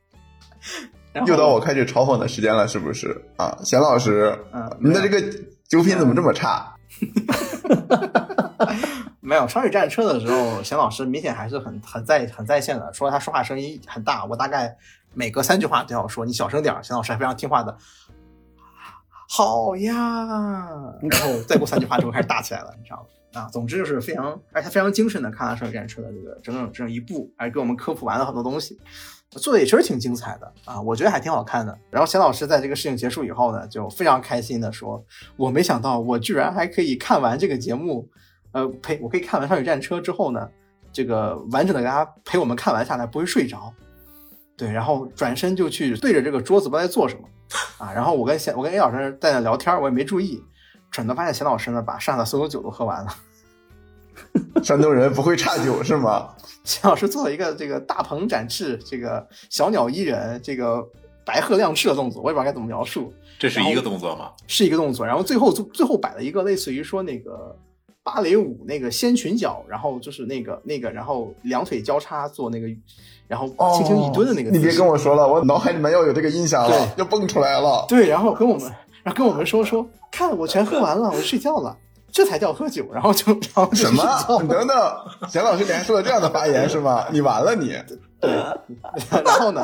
[1.26, 3.56] 又到我开始嘲讽的时间了，是不是啊？
[3.62, 5.20] 贤老师，嗯您的这个
[5.68, 6.74] 酒品怎么这么差？
[9.20, 14.76] 没有《少女战车》的时候，贤老师明显还是很很在很在线的，说他说话声音很大，我大概
[15.14, 16.82] 每隔三句话都要说你小声点儿。
[16.82, 17.76] 贤老师还非常听话的，
[19.28, 20.66] 好呀，
[21.00, 23.40] 然后再过三句话之后开始打起来了，你知道吗？
[23.40, 28.78] 啊，总之就是非常，而且他非常精神的看了《少女战车》的这个整整整一部，还给我们科普完了很多东西，
[29.39, 31.76] 做的也确实挺精彩的啊，我觉得还挺好看的。
[31.91, 35.05] 然后钱老师在这个事情结束以后呢，就非常开心的说
[35.37, 38.09] ：“我没想到我居然还可以看完这个节目，
[38.53, 40.49] 呃，呸，我可以看完《少女战车》之后呢，
[40.93, 43.72] 这个完整的给大家陪我们看完下来，不会睡着。”
[44.57, 47.28] 对，然后转身就去对着这个桌子不知道在做什么
[47.78, 47.93] 啊。
[47.93, 50.41] 然后我跟钱，我跟 A 老师在那聊天，我也没注意，
[50.93, 53.11] 转头发现钱老师呢把剩下的所有酒都喝完了。
[54.62, 56.28] 山东人不会差酒是吗？
[56.64, 60.82] 秦老师做了一个这个大鹏展翅、这个小鸟依人、这个
[61.24, 64.30] 白鹤亮翅的动作，我也不知道该怎么描述，这是一个动作吗？
[64.47, 65.05] 是一个动作。
[65.05, 67.55] 然后最后最后摆了一个类似于说那个
[68.03, 72.66] 芭蕾舞那个掀裙脚，然后就是那个那个，然后两腿交叉做那个，
[73.28, 74.53] 然后轻轻一蹲的那个、哦。
[74.53, 77.85] 你别跟我说了，我脑海里面要有这个印象了，要蹦出来了。
[77.87, 78.72] 对，然后跟我们，
[79.03, 81.76] 然后跟我们说说，看我全喝完了，我睡觉了。
[82.14, 84.04] 这才叫喝酒，然后就 然后就什么？
[84.48, 87.04] 等等，钱老师连说了这样的发言是吗？
[87.10, 87.76] 你完了你。
[88.20, 88.30] 对，
[89.24, 89.60] 然后呢？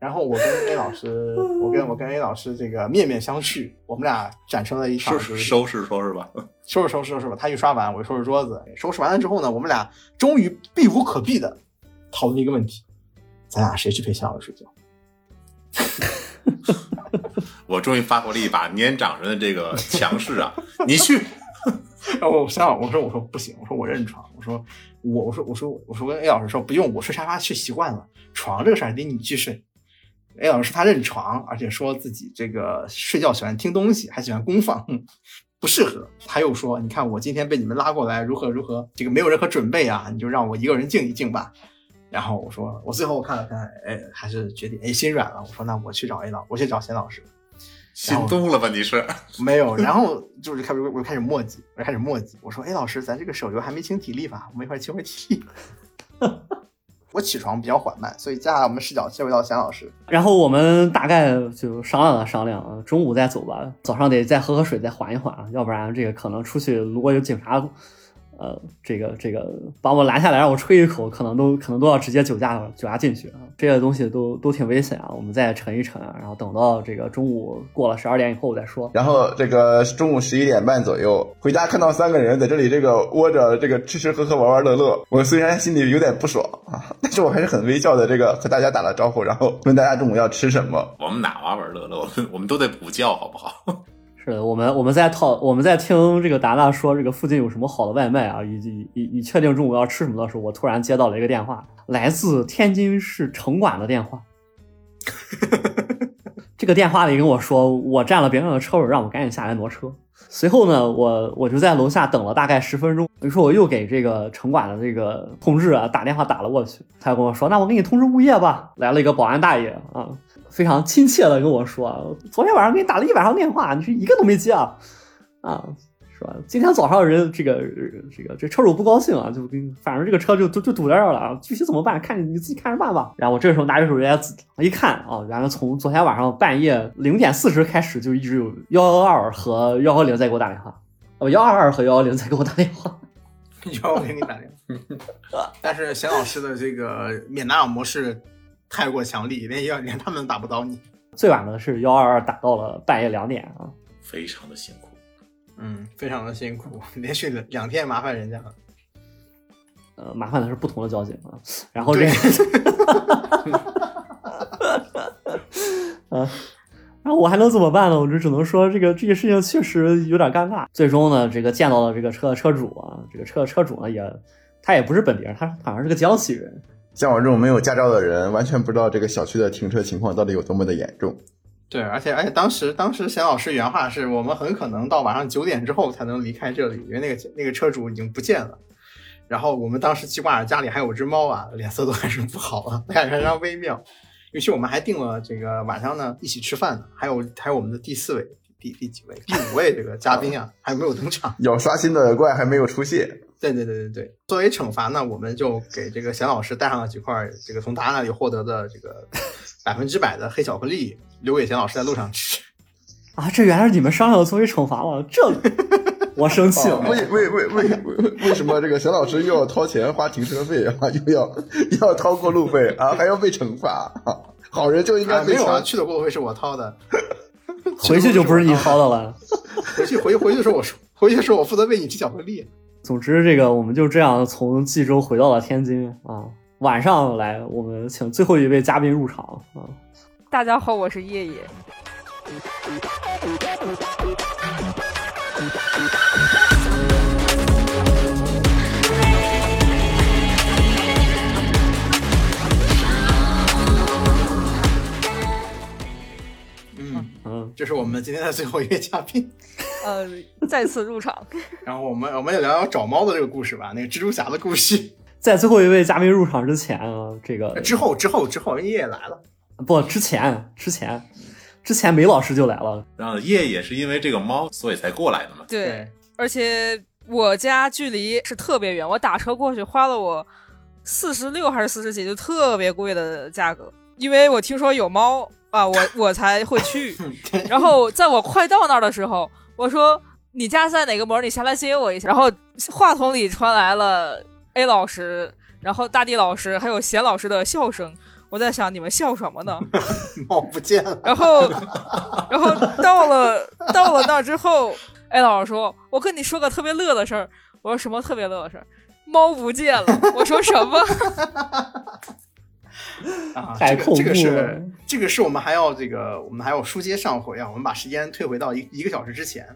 [0.00, 6.28] 然后我跟 A 老师，我跟我跟 A 老师这个面面相觑，我们俩展成了一场收收拾收拾吧，
[6.66, 7.36] 收拾收拾收拾吧。
[7.38, 8.60] 他一刷碗，我就收拾桌子。
[8.74, 11.56] 收拾完了之后呢，我们俩终于避无可避的
[12.10, 12.82] 讨论一个问题：
[13.48, 14.66] 咱俩谁去陪小老师睡觉？
[17.68, 20.52] 我终于发挥了一把年长人的这个强势啊！
[20.88, 21.20] 你去。
[22.12, 24.64] 然后我想，我说，我说不行，我说我认床，我说
[25.02, 29.62] 我，我说，我说，我说跟 A 老师说不用，我睡沙发睡习惯了，床这个事儿得你去睡。
[30.40, 34.86] A 老师他认床，而且说自己这个睡觉喜欢听东西，还喜欢公放，
[35.60, 36.08] 不适合。
[36.26, 41.52] 他又说，你看我今天被你们拉过来，如何如何，这个没有任何准备啊，你就让我一个人静一静吧。
[42.08, 45.42] 然后我说，我最后我看了看，哎，还是决定，哎，心软了。
[45.46, 47.22] 我说，那我去找 A 老，我去找贤老师。
[47.98, 48.68] 心动了吧？
[48.68, 49.04] 你是
[49.42, 52.38] 没有，然后就是开始我开始墨迹，我开始墨迹。
[52.40, 54.48] 我说：“哎，老师，咱这个手游还没清体力吧？
[54.52, 55.44] 我们一块清会体力。
[57.10, 59.90] ”我起床比较缓慢，所以接下来我们视角切回到贤老师。
[60.06, 67.68] 然后我们大概就商量了商量啊，中午再走吧，早上得再喝喝水，再缓一缓啊，要不然这个可能出去如果有警察。
[68.38, 73.42] 呃，这个这个把我拦下来让我吹一口，可能都可能都要直接酒驾酒驾进去啊！
[73.56, 75.10] 这些东西都都挺危险啊！
[75.16, 78.88] 我们再沉一沉啊，然后等到这个中午过了十二点以后再说。
[78.94, 85.04] 然后这个中午十一点半左右回家，看到三个人在这里这个窝着，这个吃吃喝喝玩玩乐乐。
[85.10, 90.94] 我虽然心里有点不爽啊，但是我还是很微笑的这个和大家打了招呼，然后问大家中午要吃什么。
[91.00, 91.98] 我们哪玩玩乐乐？
[91.98, 93.84] 我们我们都在补觉，好不好？
[94.28, 104.20] 是的，我们我们在套我们在听这个达达说这个附近有什么好的外卖啊，以及以以确定中午要吃什么的时候，我突然接到了一个电话，来自天津市城管的电话。
[106.58, 109.90] 这个电话里跟我说，我占了别人的车位，让我赶紧下来挪车。
[110.28, 113.08] 随后呢，我我就在楼下等了大概十分钟。
[113.22, 120.06] 于是我又给这个城管的这个同志啊打电话打了过去，他就跟我说：“那我给你通知物业吧。”来了一个保安大爷啊。
[120.50, 124.76] 非常亲切的跟我说，昨天晚上给你打了一晚上电话，你是一个都没接啊，
[125.42, 125.64] 啊，
[126.18, 126.34] 是吧？
[126.46, 127.62] 今天早上人这个
[128.10, 133.12] 这个这车主不高兴啊，就跟反正这个车就就就堵在这儿了，具体怎么办，看你你自己看着办吧。
[133.16, 140.74] 然后我这时候拿着手机一看啊，原来从昨天晚上半夜零点四十开始就一直有幺幺二和幺幺零在给我打电话，
[141.18, 142.98] 哦，幺二二和幺幺零在给我打电话，
[143.82, 144.50] 幺幺零给你打电
[145.30, 148.20] 话， 但是贤老师的这个免打扰模式。
[148.68, 150.78] 太过强力，连要连他们都打不倒你。
[151.14, 153.68] 最晚的是幺二二打到了半夜两点啊，
[154.00, 154.88] 非常的辛苦。
[155.56, 158.54] 嗯，非常的辛苦， 连续两天麻烦人家了。
[159.96, 161.34] 呃，麻烦的是不同的交警啊。
[161.72, 162.06] 然后这，
[166.10, 166.20] 嗯，
[167.02, 167.98] 然后我还能怎么办呢？
[167.98, 170.66] 我就只能说这个这个事情确实有点尴尬。
[170.72, 174.00] 最终呢，这个见到了这个车的车主啊，这个车车主呢也
[174.62, 176.62] 他也不是本地人，他好像是个江西人。
[176.98, 181.16] 像我这种没有驾照的人，完全不知道这个小区的停车情况到底有多么的严重。
[181.68, 188.58] 对，而且而且当时当时贤老师原话是我们很可能到晚上九点之后才能离开这里，因为那个那个车主已经不见了。
[189.28, 193.80] 然后我们当时记挂着家里还有只猫啊，脸色都还是不好了，感觉非常微妙。
[194.32, 198.26] 尤其我们还定了这个晚上呢一起吃饭的，还有还有我们的第四位、
[198.58, 201.32] 第第几位、第五位这个嘉宾啊，还没有登场。
[201.38, 203.08] 有刷新的怪还没有出现。
[203.40, 209.06] 对对对对对，作为惩罚呢，我们就给这个贤老师带上了几块这个从他那里获得的这个
[209.64, 212.40] 百分之百的黑巧克力，留给贤老师在路上吃。
[213.14, 215.22] 啊，这原来是你们商量作为惩罚了，这
[216.16, 216.78] 我生气了。
[216.80, 221.26] 为为为为为为什么这个贤老师又要掏钱花停车费啊，又要
[221.70, 224.10] 又要掏过路费啊，还要被惩罚啊？
[224.50, 226.76] 好人就应该没有啊，去的过路费是我掏的。
[227.78, 229.14] 回去就不是你掏的了。
[229.76, 232.48] 回去回去回去的时候我说，回去的时候我负责喂你吃巧克力。
[232.88, 236.24] 总之，这个我们就这样从冀州回到了天津啊。
[236.60, 239.22] 晚上来，我们请最后一位嘉宾入场
[239.52, 239.60] 啊。
[240.30, 241.34] 大家好，我是叶叶。
[257.58, 259.28] 这是我们今天的最后一位嘉宾。
[259.84, 260.08] 呃，
[260.48, 261.26] 再次入场。
[261.66, 264.90] 然后我们我们也聊聊找猫的这个故事吧，那个蜘蛛侠的故事。
[265.18, 269.20] 在最后一位嘉宾入场之前啊，这个之后之后之后，人叶叶来了，
[269.66, 271.02] 不之前之前
[271.64, 275.44] 之前梅老师就来了，然后叶也是因为这个猫，所以才过来的嘛。
[275.48, 280.24] 对，而且我家距离是特别远，我打车过去花了我
[280.84, 283.72] 四十六还是四十几，就特别贵的价格。
[283.96, 286.96] 因为我听说有猫啊，我 我才会去。
[287.48, 290.00] 然后在我快到那儿的时候，我说
[290.32, 291.22] ：“你家在哪个门？
[291.22, 292.30] 你下来接我一下。”然后
[292.70, 294.22] 话筒里传来了
[294.54, 297.94] A 老师，然后大地老师还有贤老师的笑声。
[298.30, 299.58] 我在想，你们笑什么呢？
[300.28, 300.98] 猫不见了。
[301.02, 301.48] 然后，
[302.30, 304.74] 然后到了到了那儿之后
[305.08, 307.28] ，，A 老师说：“我跟你说个特别乐的事儿。”
[307.62, 308.66] 我说：“什么特别乐的事儿？”
[309.10, 309.86] 猫不见了。
[310.14, 310.78] 我说什么？
[313.34, 319.46] 啊，太这个这个是这个是我们还要这个我们还要书接上回啊，我们把时间退回到一一个小时之前。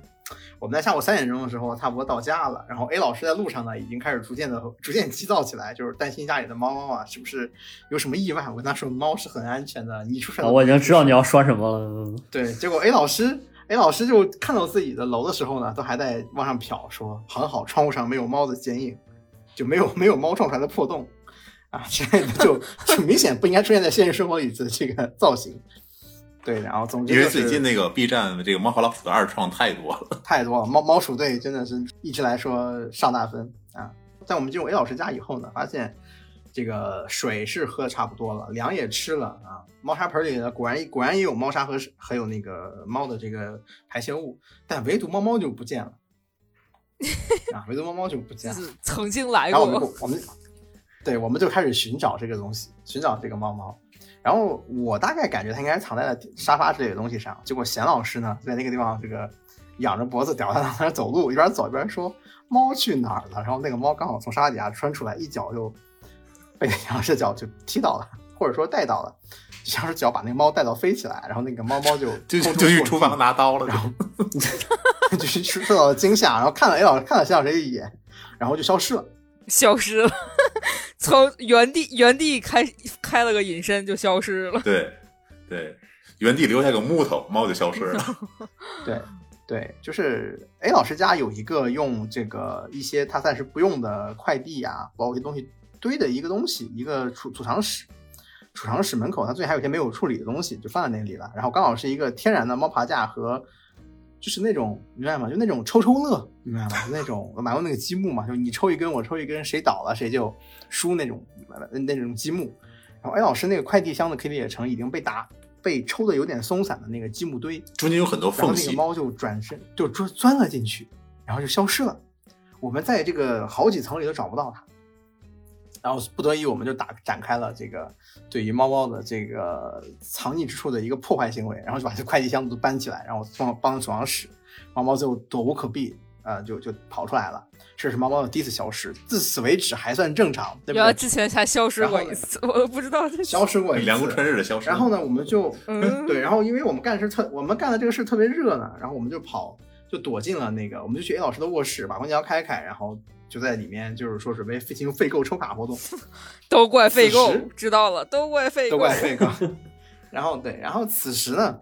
[0.58, 7.52] 我们在下午三点钟的时候差不多到家了，然后 A 老师在路上呢已经开始逐渐的逐渐急躁起来，就是担心家里的猫猫啊是不是
[7.90, 8.48] 有什么意外。
[8.48, 10.52] 我跟他说猫是很安全的，你出事啊了。
[10.52, 11.84] 我已经知道你要说什么了。
[11.84, 18.96] 嗯对，结果 A 老师 A 老师就看到自己的楼的时候呢，都还在往上瞟，说很好，窗户上没有猫的剪影，
[19.56, 21.06] 就没有没有猫撞出来的破洞
[21.72, 22.56] 啊之类的， 就
[22.86, 25.60] 就明显不应该出现在现实生活里的这个造型。
[26.44, 33.90] 对，然后总之因为最近那个 B 站这个猫和老鼠的二创太多了， 太多了，猫猫鼠队真的是一直来说上大分啊。
[34.26, 35.96] 在我们进入 A 老师家以后呢，发现
[36.52, 45.92] 这个水是喝的差不多了，粮也吃了啊，猫砂盆里呢果然果然也有猫砂和还有那个猫的这个排泄物，但唯独猫猫就不见了
[47.54, 48.56] 啊，唯独猫猫就不见了。
[48.56, 49.88] 就是曾经来然后我们过。
[49.88, 50.20] 就我们
[51.04, 53.76] 对我们就开始寻找这个东西，寻找这个猫猫。
[54.22, 57.36] 然后我大概感觉它应该藏在了沙发之类的东西上。
[57.44, 59.28] 结果贤老师呢，在那个地方这个
[59.78, 62.14] 仰着脖子吊在那儿走路，一边走一边说
[62.46, 65.74] ：“猫去哪儿了？”然后那个猫刚好从沙发底下穿出来，一脚就
[66.56, 69.12] 被贤老师的脚就踢到了，或者说带到了。
[69.64, 73.90] 贤老师脚把那个猫带到飞起来，然后那个猫猫就 就就去厨房拿刀了，然后
[75.18, 77.92] 就是受到了惊吓，然后看了 A 老师看了贤老师一眼，
[78.38, 79.04] 然后就消失了。
[79.48, 80.10] 消失了，
[81.02, 82.64] 从原地原地开
[83.02, 84.60] 开了个隐身就消失了。
[84.60, 84.92] 对
[85.48, 85.76] 对，
[86.18, 88.02] 原地留下个木头，猫就消失了。
[88.86, 89.00] 对
[89.46, 95.50] 对，就是 A 老师家有一个用这个一些他暂时不用的快递啊，包括一些东西
[95.80, 97.84] 堆的一个东西，一个储储藏室。
[98.54, 101.32] 储藏室门口，它最近还有一些没有处理的东西，就放在那里了。
[101.34, 103.42] 然后刚好是一个天然的猫爬架和，
[104.22, 105.28] 就是那种明白吗？
[105.28, 106.86] 就那种抽抽乐，明白吗？
[106.86, 110.32] 就那种我买过那个积木嘛，就你抽一根，我抽一根，谁倒了谁就
[110.68, 111.20] 输那种
[111.72, 112.56] 那种积木。
[113.02, 115.28] 然后 A 老师那个快递箱的 K D 也成已经被打
[115.60, 120.86] 被抽的有点松散的那个积木堆，中间有很多然后缝隙，那个猫就转身就钻钻了进去，
[121.26, 122.00] 然后就消失了。
[122.60, 124.62] 我们在这个好几层里都找不到它，
[125.82, 127.92] 然后不得已我们就打展开了这个
[128.30, 134.28] 对于猫猫的这个藏匿之处的一个破坏行为，然后就把这快递箱子都搬起来，然后放放到储藏室，
[134.74, 137.44] 猫猫最后躲无可避，呃，就就跑出来了。
[137.76, 140.74] 这是猫猫的第一次消失，自此为止还算正常，对不对？
[140.76, 144.68] 原来之前才消失过一次，我都不知道这消失过一次，凉宫春日的消失。
[144.68, 149.58] 然后呢，我们就嗯 对，然后因为我们干的事特，我们干的这个事特别热呢，然后我们就跑，
[149.92, 155.78] 就躲进了那个，我们就去 A 老师的卧室，把空调开开，然后就在里面，就是说准备进行废购抽卡活动，
[156.48, 159.26] 都怪废购，知道了，都怪废购，都怪 废购。
[160.10, 161.60] 然后对，然后此时呢，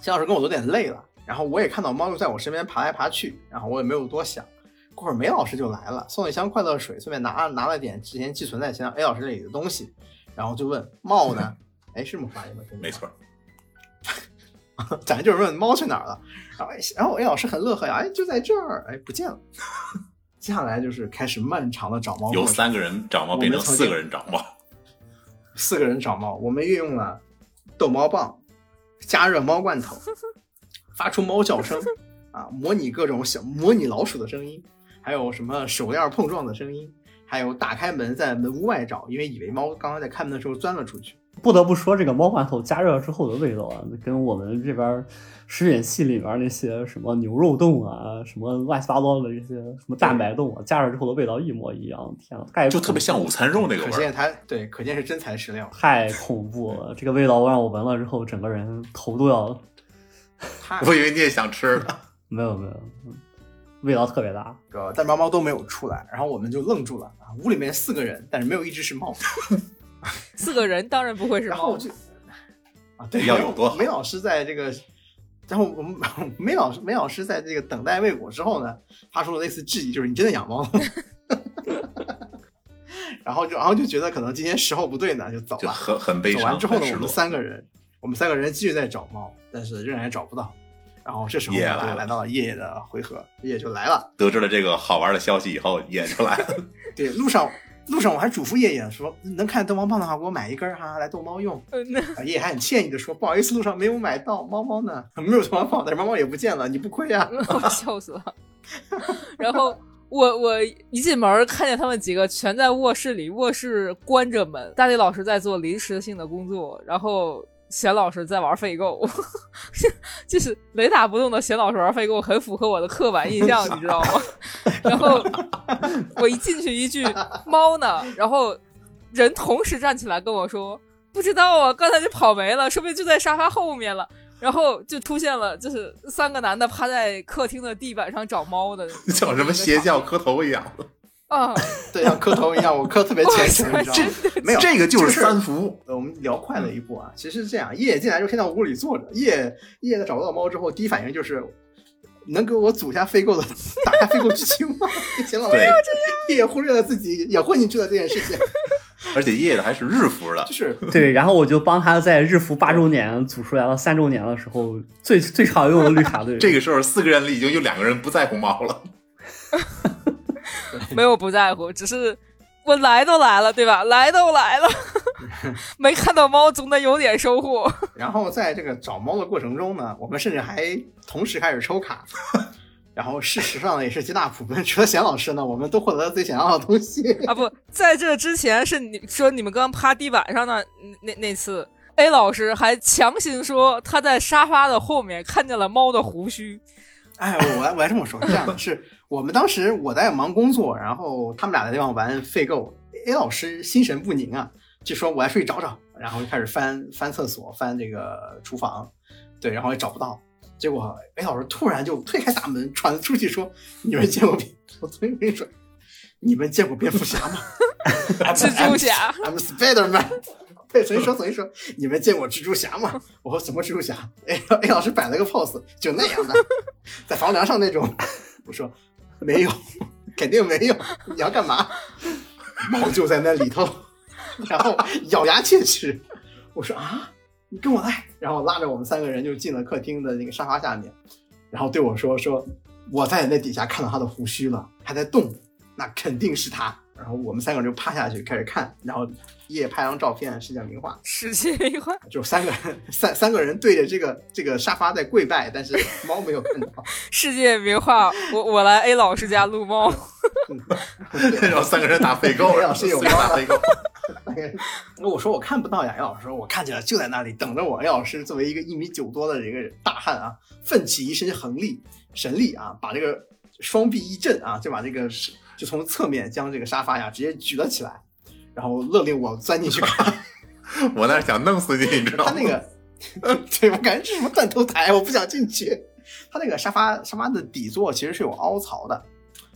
[0.00, 4.44] 谢老师跟我有点累了，然后我也看到猫又在我身边爬来爬去，然后我也没有多想。
[4.92, 9.94] 过会儿梅老师就来了，送了一箱快乐水，顺便拿拿了点之前寄存在前 A 老师这里的东西，
[10.34, 11.56] 然后就问猫呢？
[11.94, 12.62] 哎，是这么发音吗？
[12.80, 13.08] 没错，
[15.06, 16.20] 咱就是问猫去哪儿了，
[16.58, 19.38] 然后哎然后 A 老师很乐呵呀，哎就在这儿，哎不见了。
[20.40, 24.42] 接下来就是开始漫长的找猫由三个人找猫变成四个人找猫，
[25.54, 27.20] 四个人找猫，我们运用了
[27.76, 28.34] 逗猫棒、
[29.00, 29.96] 加热猫罐头、
[30.96, 31.78] 发出猫叫声
[32.32, 34.62] 啊，模拟各种小模拟老鼠的声音，
[35.02, 36.90] 还有什么手链碰撞的声音，
[37.26, 41.16] 还有打开门在门屋外找，因为以为猫刚刚在开门的时候钻了出去。
[41.42, 45.04] 不得不说，这个猫罐头加热之后的味道啊，跟我们这边
[45.46, 52.14] 食品系里边那些什么牛肉冻啊，什么乱七八糟的这些什么蛋白冻啊，加热之后的味道一模一样。
[52.20, 53.90] 天呐，太就特别像午餐肉那个味儿。
[53.90, 55.68] 可见它对，可见是真材实料。
[55.72, 56.94] 太恐怖了！
[56.94, 59.58] 这个味道让我闻了之后，整个人头都要……
[60.86, 61.86] 我以为你也想吃呢。
[62.28, 62.72] 没有没有，
[63.06, 63.14] 嗯
[63.82, 64.54] 味道特别大。
[64.70, 67.32] 这个但猫猫都没有出来，然后我们就愣住了啊！
[67.42, 69.12] 屋里面四个人，但是没有一只是猫。
[70.36, 71.90] 四个人当然不会是猫然后我，就
[72.96, 74.72] 啊，对，要有多梅老师在这个，
[75.48, 75.96] 然后我们
[76.38, 78.76] 梅老师梅老师在这个等待未果之后呢，
[79.12, 80.70] 发出了类似质疑，就是你真的养猫吗？
[83.24, 85.70] 然后就然后就觉得可能今天时候不对呢，就走了。
[85.72, 87.08] 很很悲走伤，完之后呢，我们。
[87.08, 87.64] 三个人，
[88.00, 90.52] 我们三个人继续在找猫，但是仍然找不到。
[91.04, 94.12] 然后这时候夜来了来到了夜夜的回合，夜夜就来了。
[94.16, 96.56] 得知了这个好玩的消息以后，也就来了。
[96.96, 97.50] 对，路上
[97.90, 101.60] 路上我还嘱咐夜夜说，能看逗猫棒的话，给我买一根儿哈，来逗猫用。
[101.70, 107.28] 嗯，那啊，爷爷还很歉意的说：“不好意思，路上没有买到猫猫呢， 没有逗猫棒，但是猫猫也不见了，你不亏啊。
[107.48, 108.34] 我笑死了。
[109.38, 109.76] 然后
[110.08, 119.00] 我我一进门看见他们几个全在卧室里，卧室关着门，大力老师在做临时性的工作，然后贤老师在玩废购，
[120.30, 124.22] 就是雷打不动的贤老师玩废购，很符合我的刻板印象，你知道吗？
[124.84, 125.20] 然后
[126.16, 127.04] 我一进去一句
[127.44, 128.56] 猫呢，然后
[129.12, 130.80] 人同时站起来跟我说。
[131.12, 134.08] 不知道啊，刚才就跑没了，说不定就在沙发后面了。
[134.38, 140.64] 然后就出现了，就是三个男的趴在客厅的地板上找猫的，像什么邪教磕头一样。
[141.30, 141.54] 啊！
[141.92, 144.42] 对，像磕头一样，我磕特别虔诚， 你知道吗？
[144.44, 145.80] 没有，这个就是是三伏。
[145.86, 147.10] 呃我们聊快了一步啊。
[147.16, 151.42] 其实是这样，叶进来之后先到屋里坐着，叶叶在找不到猫之后，第一反应就是
[152.28, 153.42] 能给我组一下飞购的，
[153.84, 154.88] 打下飞购剧情吗？
[155.26, 155.66] 行了，对，
[156.34, 158.36] 叶忽略了自己也混进去了这件事情，
[159.14, 166.38] 而且夜的还是日服的就，是对，然后我就帮他在日服八周年组出来了三周年的时候最最常用的绿茶队。
[166.38, 168.82] 这个时候四个人里已经有两个人不在乎猫了。
[170.96, 172.16] 没有不在乎，只是
[172.64, 173.84] 我来都来了，对吧？
[173.84, 174.68] 来都来了，
[175.78, 177.72] 没看到猫总得有点收获。
[177.94, 182.04] 然后在这个找猫的过程中呢，我们甚至还同时开始抽卡。
[182.92, 184.62] 然后事实上呢，也是皆大普奔。
[184.62, 187.12] 除了贤老师呢，我们都获得了自己想要的东西。
[187.26, 190.62] 啊不，在这之前是你说你们刚趴地板上的
[191.00, 191.66] 那那次
[191.96, 196.60] ，A 老师还强行说他在沙发的后面看见了猫的胡须。
[197.20, 202.74] 哎，我来我来这么说，是这样的，是我们当时我在忙工作，然后他们俩在地方玩废购
[203.06, 204.50] ，A 老师心神不宁啊，
[204.82, 208.90] 就说我要出去找找，然后就开始翻翻厕所，翻这个厨房，
[209.38, 210.18] 对，然后也找不到，
[210.58, 213.50] 结果 A 老师突然就推开大门，喘着出去说
[213.82, 214.48] ：“你们见过蝙？”
[214.80, 215.46] 我昨天跟你说，
[216.20, 217.38] 你们见过蝙蝠侠吗？
[218.34, 220.04] 蜘蛛侠 I'm Spider Man。
[220.72, 223.00] 对，所以说，所以说，你们见过蜘蛛侠吗？
[223.22, 226.34] 我说什么蜘蛛侠？A A 老师摆了个 pose，就那样的，
[227.06, 227.92] 在房梁上那种。
[228.46, 228.70] 我说
[229.18, 229.50] 没有，
[230.16, 230.76] 肯定没有。
[231.06, 231.68] 你要干嘛？
[232.70, 233.68] 猫就在那里头，
[234.48, 234.76] 然后
[235.10, 236.00] 咬牙切齿。
[236.54, 237.10] 我说啊，
[237.48, 240.92] 你跟我来，然后拉着我们三个人就进了客厅的那个沙发下面，
[241.50, 242.46] 然后对我说说
[242.90, 245.32] 我在那底下看到他的胡须了，还在动，
[245.74, 246.76] 那肯定是他。
[246.96, 249.08] 然后我们三个人就趴下去开始看，然后
[249.52, 255.74] 叶拍张照片，世界名画，世界名画，就三个人三三个人对着这个这个沙发在跪拜，但是
[256.06, 256.70] 猫没有看到。
[257.10, 259.92] 世界名画，我我来 A 老师家撸猫。
[261.42, 263.60] 然后三个人打飞购，哎老师有四个人打飞购。
[265.08, 267.76] 我说我看不到呀，，A 老师说我看见了，就在那里等着我。
[267.82, 270.32] A 老师作为一个一米九多的一个大汉啊，
[270.64, 271.82] 奋起一身横力
[272.14, 273.18] 神力啊，把这个
[273.60, 275.08] 双臂一震啊，就把这个
[275.56, 278.00] 就从侧面将这个沙发呀直接举了起来，
[278.54, 280.14] 然后勒令我钻进去看。
[280.94, 282.32] 我那是想弄死你，你知道吗？
[282.32, 282.70] 他那个，
[283.60, 285.76] 对我感觉这是什么断头台，我不想进去。
[286.30, 289.04] 他那个沙发沙发的底座其实是有凹槽的，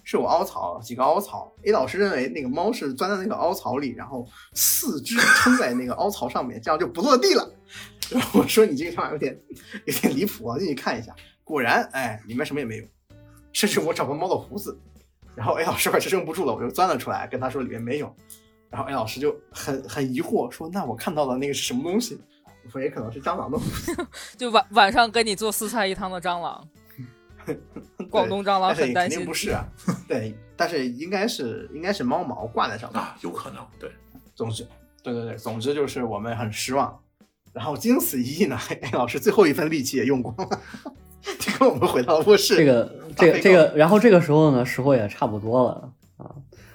[0.02, 1.52] 是有凹槽，几个凹槽。
[1.64, 7.48] A 老师认为那个猫是钻在那个凹槽里，然后四肢撑在那个凹槽上面，这样就不落地了。
[8.10, 9.38] 然后我说你这个想法有点
[9.86, 11.14] 有点离谱啊，进去看一下。
[11.44, 12.84] 果然，哎，里面什么也没有，
[13.52, 14.76] 甚至我找过猫的胡子。
[15.34, 18.14] 然后 A 老师快支撑不住了，我就钻了出来，跟他说里面没有。
[18.74, 22.18] 然后 A 老师就很很疑惑说：“那我看到的那个是什么东西？”
[22.66, 23.56] 我说：“也可能是蟑螂的。
[24.36, 26.68] 就晚晚上跟你做四菜一汤的蟑螂，
[28.10, 29.20] 广东蟑螂很担心。
[29.20, 29.64] 定不是啊，
[30.08, 33.00] 对，但是应该是应该是猫毛挂在上面。
[33.00, 33.88] 啊，有可能，对，
[34.34, 34.66] 总之，
[35.04, 36.98] 对对对，总之就是我们很失望。
[37.52, 40.60] 然后经此一役呢，A 老师最后一份力气也用光了，
[41.38, 42.56] 就跟我们回到了卧室。
[42.56, 46.34] 这个这个这个，然后这个时候呢，时候也差不多了啊。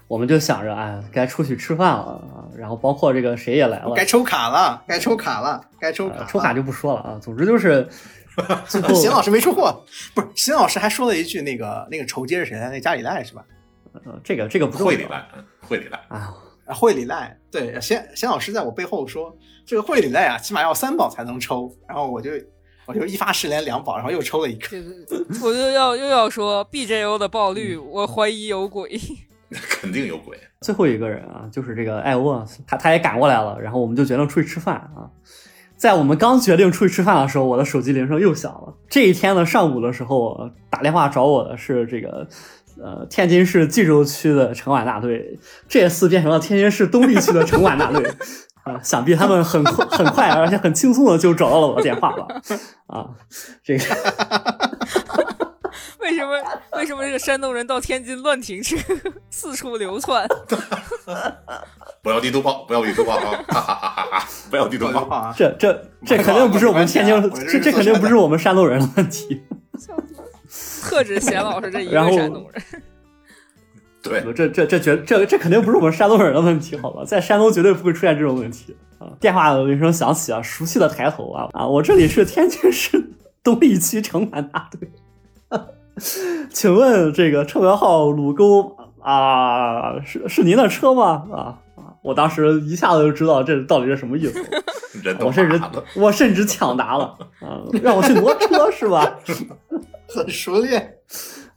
[0.09, 2.43] 我们就想着，哎，该出去吃饭了啊。
[2.57, 6.15] 然后包括这个谁也来了，该抽卡了，该抽卡了，该抽卡。
[6.17, 7.19] 呃抽卡就不说了啊。
[7.21, 7.87] 总之就是
[8.67, 12.69] 最后邢老师没出货，不是邢老师还说了一句那个那个筹接是谁来？
[12.69, 13.45] 那加里赖是吧？
[14.03, 16.33] 呃这个这个不会里赖，嗯会里赖，啊。
[16.71, 19.35] 会，里赖，对，邢邢老师在我背后说，
[19.65, 22.29] 这个会里赖啊，起码要三宝才能抽，然后我就
[22.85, 24.77] 我就一发十连两宝，然后又抽了一个，
[25.43, 28.99] 我就要又要说 BJO 的爆率，我怀疑有鬼。
[29.69, 30.37] 肯定有鬼。
[30.61, 35.09] 最后一个人啊，就是这个艾沃，他他也赶过来了，然后我们就决定出去吃饭啊。
[35.77, 38.75] 在我们刚决定出去吃饭的时候，我的手机铃声又响了。
[38.89, 42.27] 这一天的上午的时候，打电话找我的是这个，
[42.83, 45.39] 呃，天津市蓟州区的城管大队，
[45.69, 48.05] 这次变成了天津市东丽区的城管大队。
[48.63, 52.27] 啊，想必他们很快、很快，而且很轻松的就找到了我的电话了？
[52.87, 53.09] 啊，
[53.63, 53.85] 这个
[56.09, 56.31] 为什么
[56.73, 58.75] 为什么这个山东人到天津乱停车，
[59.29, 60.27] 四处流窜？
[62.01, 63.43] 不要地图炮，不要地图炮啊！
[63.47, 64.27] 哈哈哈哈哈！
[64.49, 65.01] 不要地图炮。
[65.05, 69.43] 啊，这这这肯定不是我们天津这，这这肯定不是我们山东人的问题。
[70.81, 72.63] 特指贤老师这一然后个山东人。
[74.01, 77.03] 对，这这这绝这这肯定不是我们山东人的问题，好吧？
[77.05, 79.11] 在山东绝对不会出现这种问题啊！
[79.19, 81.67] 电话的铃声响起啊，熟悉的抬头啊啊！
[81.67, 83.11] 我这里是天津市
[83.43, 84.89] 东丽区城管大队，
[86.49, 91.25] 请问这个车牌号鲁沟啊，是是您的车吗？
[91.31, 91.37] 啊
[91.75, 91.93] 啊！
[92.01, 94.43] 我当时一下子就知道这到底是什么意思，
[95.23, 95.61] 我甚至。
[95.95, 99.17] 我甚至抢答了啊，让我去挪车 是吧？
[100.07, 100.81] 很熟练，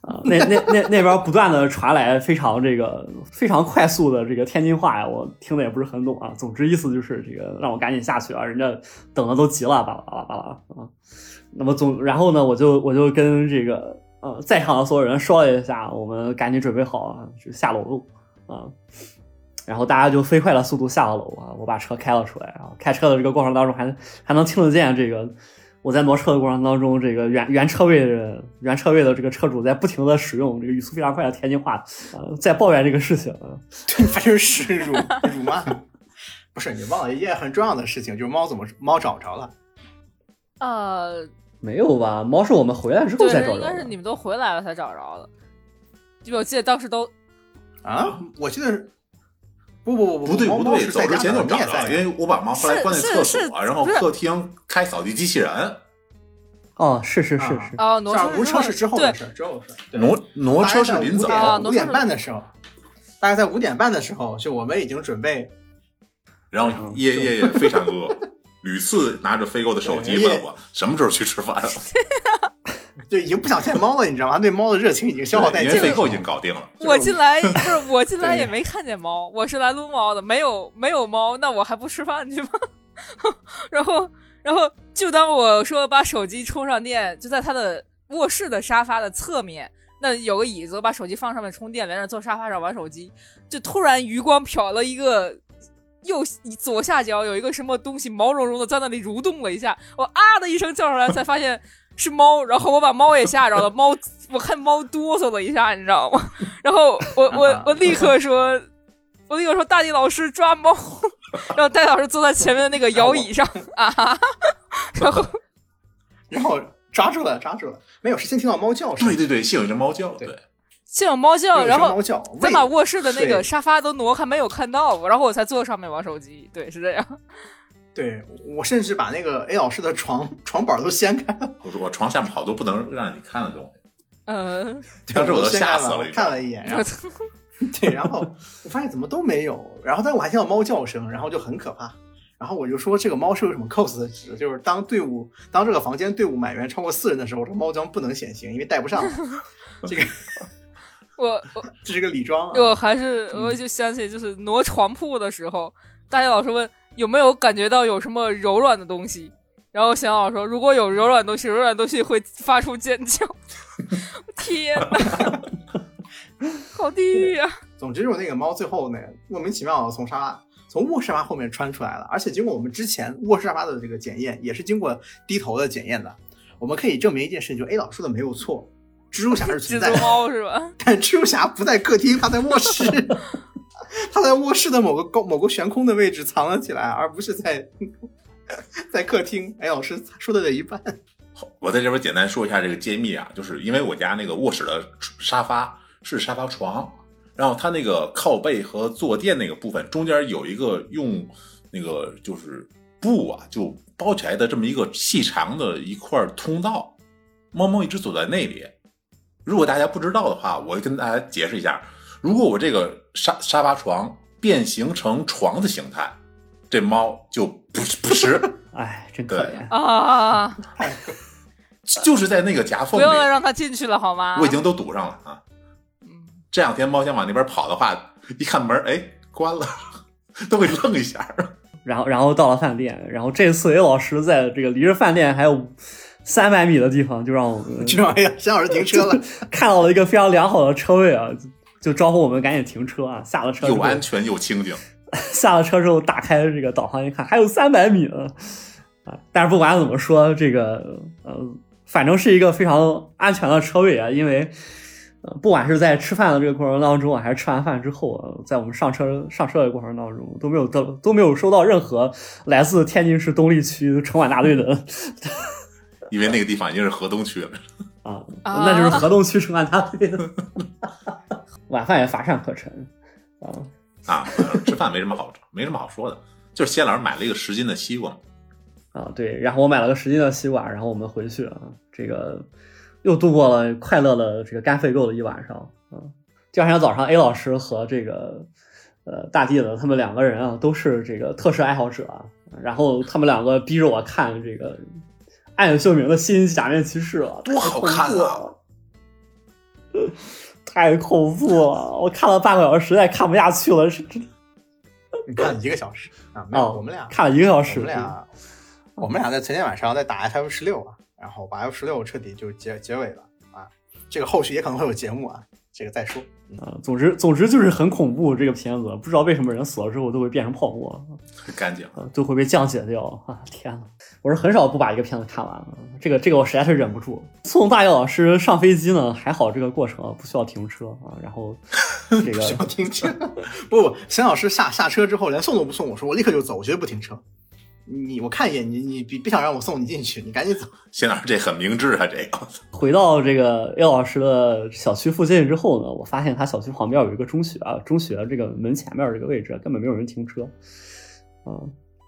[0.01, 6.31] 啊，那那那那边不断的传来非常这个非常快速的这个天津话呀，我听的也不是很懂啊。
[6.37, 8.65] 总之意思就是这个让我赶紧下去啊，人家
[9.13, 10.87] 等的都急了，巴拉巴拉巴拉啊。
[11.55, 18.07] 那么总然后呢，我就我就跟这个呃在场的所有人说了一下，我们赶紧准备好啊，就下楼路
[18.47, 18.63] 啊。
[19.65, 22.71] 然后大家就飞快的速度下了楼啊，我把车开了出来啊。
[22.79, 25.29] 开车的这个过程当中还还能听得见这个
[25.81, 33.31] 我在挪车的过程当中，这个原原车位的原车位的这个车主在不停的使用这个语速非常快的天津话，呃，在抱怨这个事情。
[33.33, 35.63] 啊对，反正是辱辱骂。
[36.53, 39.49] 不是你忘了一件很重要的事情，就是猫怎么猫找着了？
[40.59, 41.27] 呃，
[41.63, 42.25] 没有吧？
[42.25, 43.55] 猫是我们回来之后才，找着的。
[43.55, 45.29] 应该是你们都回来了才找着的。
[46.21, 47.09] 就我记得当时都
[47.81, 48.91] 啊，我记得是
[49.81, 55.49] 不不不不对不对，走之前就找着了，因为我把猫后来关在厕所，然后客厅开扫地机器人，
[56.75, 59.75] 哦，是是是啊是，哦，挪车车是之后的对，事，之后的事。
[59.91, 61.29] 对挪挪车是临走
[61.63, 62.43] 五点半的时候，
[63.21, 65.49] 大概在五点半的时候，就我们已经准备
[66.49, 68.13] 然后夜夜也非常饿，
[68.63, 71.61] 屡次拿着飞狗的手机问我什么时候去吃饭，
[73.09, 74.33] 就已经不想见猫了，你知道吗？
[74.33, 75.75] 他对猫的热情已经消耗殆尽了。
[75.75, 76.69] 因为飞狗已经搞定了。
[76.79, 82.49] 我进来 不是我进来也没看见猫，我是来撸猫的，没有没有猫，那我还不吃饭去吗？
[83.69, 84.09] 然后
[84.41, 84.61] 然后
[84.93, 89.69] 就当我说把手机充上电，就在他的卧室的沙发的侧面，
[90.01, 93.11] 那有个椅子，我把手机放上面充电，连着坐沙发上玩手机，
[93.49, 95.37] 就突然余光瞟了一个。
[96.05, 96.23] 右
[96.59, 101.61] 左下角有一个什么东西毛茸茸的在那里蠕动了一下，我啊的一声叫出来，才发现
[101.95, 103.95] 是猫，然后我把猫也吓着了，猫
[104.31, 106.31] 我看猫哆嗦了一下，你知道吗？
[106.63, 108.59] 然后我我我立刻说，
[109.27, 110.75] 我立刻说大地老师抓猫，
[111.55, 114.17] 然后戴老师坐在前面的那个摇椅上啊，
[114.99, 115.25] 然后
[116.29, 116.59] 然后
[116.91, 120.27] 抓住了，抓住了，没有，是先听到猫叫声，对对对，先有一只猫叫，对。
[120.27, 120.39] 对，
[120.93, 121.99] 先有猫叫，然后
[122.39, 127.19] 再把卧室的那个沙发都挪开，没有看到，然后我才坐上面玩手机，对，是这样。
[127.95, 128.23] 对
[128.55, 133.81] 我甚至把那个 A 老师的床床板都掀开了，我说我床下面好多不能让你看的东西，
[134.25, 134.83] 嗯，
[135.15, 136.83] 当时我都吓死了我看了一眼，然后
[137.81, 138.19] 对，然后
[138.63, 141.91] 我发现怎么都没有，然后但我还听到猫叫声，然后就很可怕。
[142.37, 149.03] 然后我就说这个猫是有什么 cos 的值，就是当队伍当这个房间队伍满员超过四人的时候，这猫将不能显形，因为带不上。
[149.87, 150.03] 这个
[151.17, 152.53] 我我这是个礼装、啊。
[152.55, 155.73] 我还是我就想起就是挪床铺的时候，
[156.09, 159.31] 大家老师问有没有感觉到有什么柔软的东西，
[159.71, 163.25] 然后祥老师说如果有柔软东西，柔软东西会发出尖叫。
[164.37, 165.41] 天哪，
[166.73, 167.49] 好地狱啊！
[167.77, 176.13] 总之就是那个猫最后呢，莫名其妙的从沙发从卧室沙发后面穿出来了，而且经过我们之前卧室沙发的这个检验，也是经过低头的检验的。
[176.59, 178.67] 我们可以证明一件事情，就 A 老说的没有错，
[179.13, 180.59] 蜘蛛侠是蜘存在的，蛛猫是吧？
[180.83, 182.83] 但蜘蛛侠不在客厅，他在卧室，
[184.11, 187.69] 他在卧室的某个高某个悬空的位置藏了起来，而不是在
[188.91, 189.55] 在客厅。
[189.59, 190.81] 哎，老师说的这一半，
[191.31, 194.83] 好我在这边简单说一下这个揭秘啊，就是因为我家那个卧室的
[195.19, 196.91] 沙发是沙发床，
[197.35, 201.23] 然后它那个靠背和坐垫那个部分中间有一个用
[201.69, 202.67] 那个就是
[202.99, 206.95] 布啊就包起来的这么一个细长的一块通道，
[207.51, 208.65] 猫猫一直走在那里。
[209.43, 211.81] 如果大家不知道的话，我跟大家解释一下：
[212.21, 216.11] 如果我这个沙沙发床变形成床的形态，
[216.69, 218.39] 这猫就不不吃，
[218.73, 219.75] 哎，真可对怜。
[219.75, 220.55] 啊！
[222.03, 224.37] 就是在那个夹缝里不用，再让它进去了好吗？
[224.39, 225.41] 我已经都堵上了啊。
[226.01, 226.07] 嗯
[226.49, 227.93] 这两天猫想往那边跑的话，
[228.39, 229.65] 一看门，哎，关了，
[230.49, 231.27] 都会愣一下。
[231.83, 235.67] 然后，然后到了饭店，然后这次 A 老师在这个离着饭店还有
[236.23, 239.21] 三百米的地方，就让我们这玩意儿，沈老师停车了，
[239.51, 243.21] 看到了一个非常良好的车位啊，就就招呼我们赶紧停车啊。
[243.23, 244.73] 下了车又安全又清静，
[245.31, 248.27] 下了车之后打开这个导航一看，还有三百米呢
[249.03, 249.19] 啊！
[249.31, 251.35] 但是不管怎么说，这个呃，
[251.85, 254.49] 反正是一个非常安全的车位啊，因为
[255.23, 262.11] 呃，不管是在吃饭的这个过程当中啊，还是吃完饭之后啊，在我们上车上车的过程当中，都没有都都没有收到任何
[262.45, 264.85] 来自天津市东丽区城管大队的
[266.13, 267.49] 因为那个地方已经是河东区了。
[268.03, 270.29] 啊，啊那就是河东区城管大队的。
[271.69, 272.71] 晚饭也乏善可陈
[273.39, 273.49] 啊，
[274.05, 274.23] 啊，
[274.63, 276.15] 吃饭没什么好，没什么好说的，
[276.53, 278.15] 就是谢老师买了一个十斤的西瓜，
[278.91, 281.57] 啊，对，然后我买了个十斤的西瓜，然后我们回去啊，
[281.91, 282.45] 这个
[283.01, 285.57] 又度过了快乐的这个干废购的一晚上
[285.89, 285.97] 啊。
[286.51, 288.45] 第二天早上，A 老师和这个
[289.05, 292.23] 呃大地的他们两个人啊，都是这个特摄爱好者啊，
[292.61, 294.77] 然后他们两个逼着我看这个
[295.55, 298.49] 暗影秀明的新假面骑士了，多好看啊！
[300.65, 301.91] 太恐怖了！
[301.99, 304.27] 我看了半个小时，实在看不下去了，是真
[305.27, 308.27] 你看一个小时啊，没有，哦，我们俩看了一个小时我时，们俩，
[308.95, 313.67] 我们俩在前天晚上在打 FF 十六啊，然后把 F 十六彻底就结结尾了啊，
[314.09, 315.43] 这个后续也可能会有节目啊，
[315.73, 316.21] 这个再说。
[316.59, 321.03] 啊，总之总之就是很恐怖这个片子，不知道为什么人死了之后都会变成泡沫。
[321.35, 321.83] 很干净。
[321.95, 323.41] 啊，都会被降解掉啊！
[323.45, 323.81] 天呐，
[324.21, 327.23] 我是很少不把一个片子看完的，这个这个我实在是忍不住。
[327.45, 331.57] 送大叶老师上飞机呢，还好这个过程啊不需要停车啊，然后
[332.09, 333.11] 这个 需要停车？
[333.67, 337.19] 不不，沈老师下下车之后连送都不送我，说我立刻就走，我绝对不停车。
[337.85, 340.65] 你我看一眼，你你别别想让我送你进去，你赶紧走。
[340.91, 350.43] 谢老师这很明智啊，这个 回到这个 A 老师的小区附近之后呢，我发现他小区旁边有一个中学啊，中学这个门前面这个位置根本没有人停车，
[351.43, 351.59] 啊，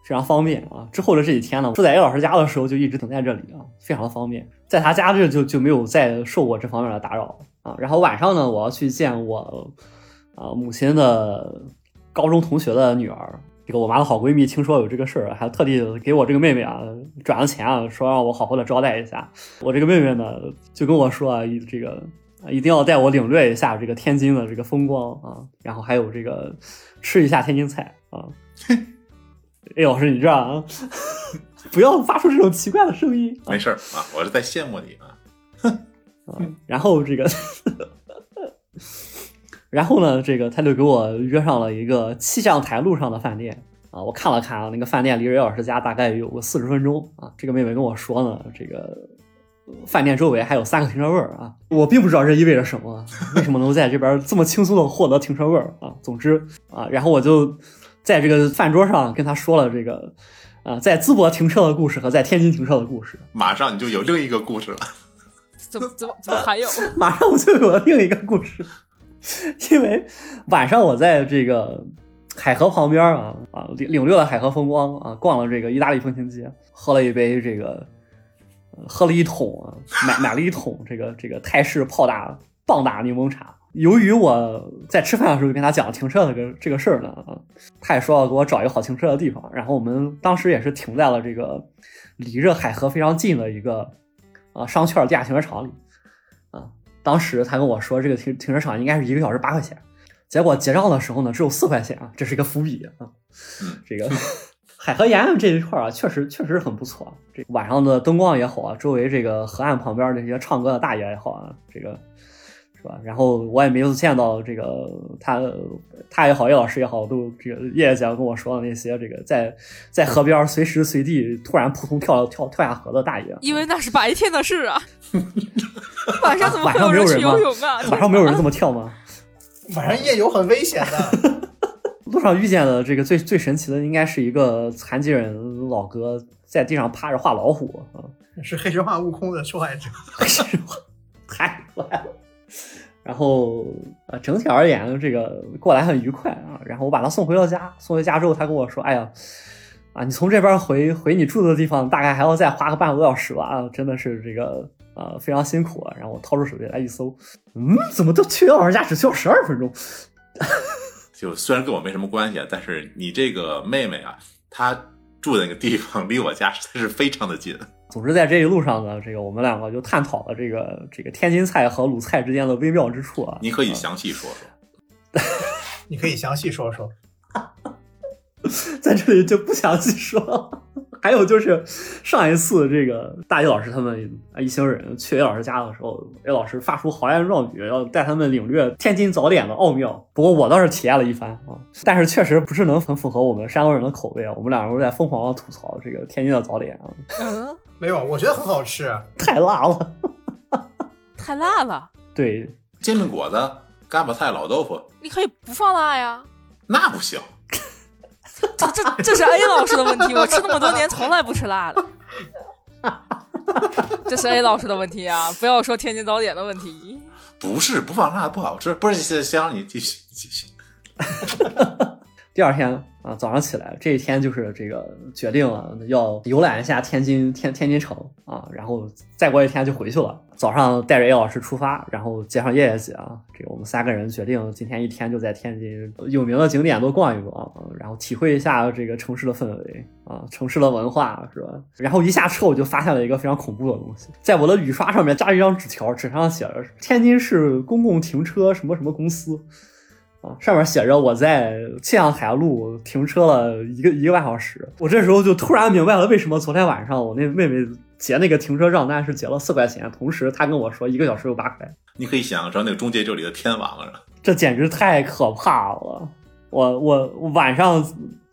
[0.08, 0.88] 非常方便啊。
[0.94, 4.48] 之后的这几天呢，住在 A 老师家的时候就一直等在这里啊，非常的方便。
[4.68, 7.76] 在他家这就就没有再受过这方面的打扰啊。
[7.78, 9.74] 然后晚上呢，我要去见我
[10.36, 11.62] 啊母亲的
[12.14, 13.40] 高中同学的女儿。
[13.66, 16.82] 这个我妈的好闺蜜听说有这个事儿，还特地给我这个妹妹啊
[17.24, 19.30] 转了钱啊，说让我好好的招待一下。
[19.59, 20.36] 我这个妹妹呢，
[20.74, 22.03] 就跟我说啊，这个
[22.43, 26.55] 啊一定要带我领略一下这个天津的这个风光啊，然后还有这个
[27.01, 28.26] 吃一下天津菜啊。
[29.76, 30.63] 哎，老师，你这样啊，
[31.74, 35.18] 不要发出这种奇怪的声音啊没事儿啊，我是在羡慕你啊。
[36.32, 36.38] 啊。
[36.68, 37.26] 然后这个，
[39.76, 43.62] 然后呢，这个他就给我约上了一个气象台路上的饭店
[43.92, 44.02] 啊。
[44.02, 47.30] 我看了看啊，那个饭店离任老师家大概有个四十分钟啊。
[47.38, 48.98] 这个妹妹跟我说呢，这个
[49.68, 51.52] 呃饭店周围还有三个停车位啊。
[51.68, 53.06] 我并不知道这意味着什么，
[53.36, 55.92] 为什么能在这边这么轻松的获得停车位啊？
[56.02, 57.58] 总之啊，然后我就
[58.02, 60.14] 在这个饭桌上跟他说了这个
[60.64, 63.20] 啊，在淄博停车的故事和在天津停车的故事。
[63.34, 64.78] 马上你就有另一个故事了。
[65.58, 66.66] 怎么怎么怎么还有？
[66.96, 68.66] 马上我就有了另一个故事，
[69.72, 70.06] 因为
[70.48, 71.84] 晚上我在这个
[72.36, 77.88] 海河旁边啊啊领领略了海河风光啊，逛了这个意大利风情街，喝了一杯这个，
[78.88, 79.74] 喝了一桶啊，
[80.08, 83.56] 买买了一桶这个这个泰式泡打棒打柠檬茶。
[83.74, 87.42] 由于我在吃饭的时候就跟他讲停车的这个这个事儿呢，
[87.82, 91.62] 他也说要给我找一个好停车的地方，然后我们当时也是停在了这个
[92.18, 93.92] 离着海河非常近的一个
[94.54, 95.72] 啊商圈地下停车场里。
[96.52, 96.70] 啊，
[97.06, 99.78] 当时他跟我说这个停停车场应该是一个小时八块钱，
[100.28, 103.08] 结果结账的时候呢只有四块钱啊，这是一个伏笔啊。
[103.62, 104.10] 嗯这个
[104.76, 107.16] 海河沿岸这一块儿啊，确实确实很不错。
[107.34, 111.99] 这晚上的灯光也好啊，周围这个河岸旁边那些唱歌的大爷也好啊，这个
[112.86, 113.00] 是吧？
[113.04, 114.88] 然后我也没有见到这个
[115.20, 115.42] 他
[116.10, 119.56] 他也好，叶老师也好，都这个叶姐跟我说的那些这个在
[119.90, 123.36] 在河边随时随地突然扑通跳跳跳下河的大爷。
[123.42, 124.80] 因为那是白天的事啊，
[126.22, 127.82] 晚上怎么晚会有人吗游泳啊？
[127.90, 128.94] 晚上没有人这么跳吗？
[129.76, 131.50] 晚上夜游很危险的。
[132.06, 137.98] 路上遇见的这个最最神奇的，应该是一个残疾人老哥在地上趴着画老虎啊，
[138.44, 139.90] 是黑神话悟空的受害者。
[141.28, 142.06] 太坏了
[143.03, 143.66] 然后
[144.08, 146.60] 呃，整体而言，这个过来很愉快啊。
[146.66, 149.08] 然后我把他送回了家，送回家之后，他跟我说：“哎呀，
[149.93, 153.45] 啊，你从这边回回你住的地方，大概还要再花个半个多小时吧？
[153.45, 157.16] 啊，真的是这个呃非常辛苦啊。”然后我掏出手机来一搜，
[157.53, 159.72] 嗯，怎么到去老师家只需要十二分钟？
[161.14, 164.18] 就虽然跟我没什么关系，但是你这个妹妹啊，
[164.49, 164.78] 她
[165.22, 167.56] 住的那个地方离我家实在是非常的近。
[167.96, 173.38] 总之，在这一路上呢，这个我们两个就探讨了这个这个天津菜和鲁菜之间的微妙之处啊。
[173.41, 175.22] 你可以详细说说。
[175.88, 176.89] 你可以详细说说。
[178.82, 180.64] 在这里就不详细说了。
[181.02, 190.04] 还有就是上一次这个大一老师他们一行人去 A 老师家的时候，A 老师发出豪言壮语，要带他们领略天津早点的奥妙。
[190.14, 194.34] 不过我倒是体验了一番啊，但是确实不是能很符合我们山东人的口味啊。
[194.36, 196.89] 我们两个人在疯狂的吐槽这个天津的早点啊。
[197.76, 198.96] 嗯，没有，我觉得很好吃。
[199.18, 199.92] 太辣了，
[201.18, 201.90] 太辣了。
[202.14, 202.50] 对，
[202.82, 203.52] 煎饼果子、
[203.90, 206.24] 嘎巴菜、老豆腐，你可以不放辣呀。
[206.68, 207.20] 那不行。
[208.58, 211.86] 这这这是 A 老师的问题，我吃那么多年从来不吃辣的。
[214.08, 215.32] 这是 A 老师的问题啊！
[215.40, 217.00] 不要说天津早点的问题。
[217.40, 220.48] 不是不放辣不好吃，不是先先让你继续继续。
[222.36, 222.70] 第二天
[223.02, 230.22] 啊，早上起来，这一天就是这个决定了要游览一下天津天天津城啊，然后再过一天就回去了。
[230.36, 241.48] 早上带着叶老师出发，然后接上叶叶姐啊，这个我们三个人决定今天一天就在天津有名的景点都逛一逛，然后体会一下这个城市的氛围啊，城市的文化是吧？
[241.78, 249.40] 然后一下车我就发现了一个非常恐怖的东西，在我的雨刷上面扎了一张纸条，纸上写着天津市公共停车什么什么公司。
[250.40, 257.68] 上面写着我在庆阳海路停车了一个一个半小时，我这时候就突然明白了为什么昨天晚上我那妹妹
[257.98, 261.70] 结那个停车账单是结了四块钱，同时她跟我说一个小时有八块。
[261.98, 266.08] 你可以想象那个中介这里的天王了，这简直太可怕了！
[266.50, 267.84] 我我晚上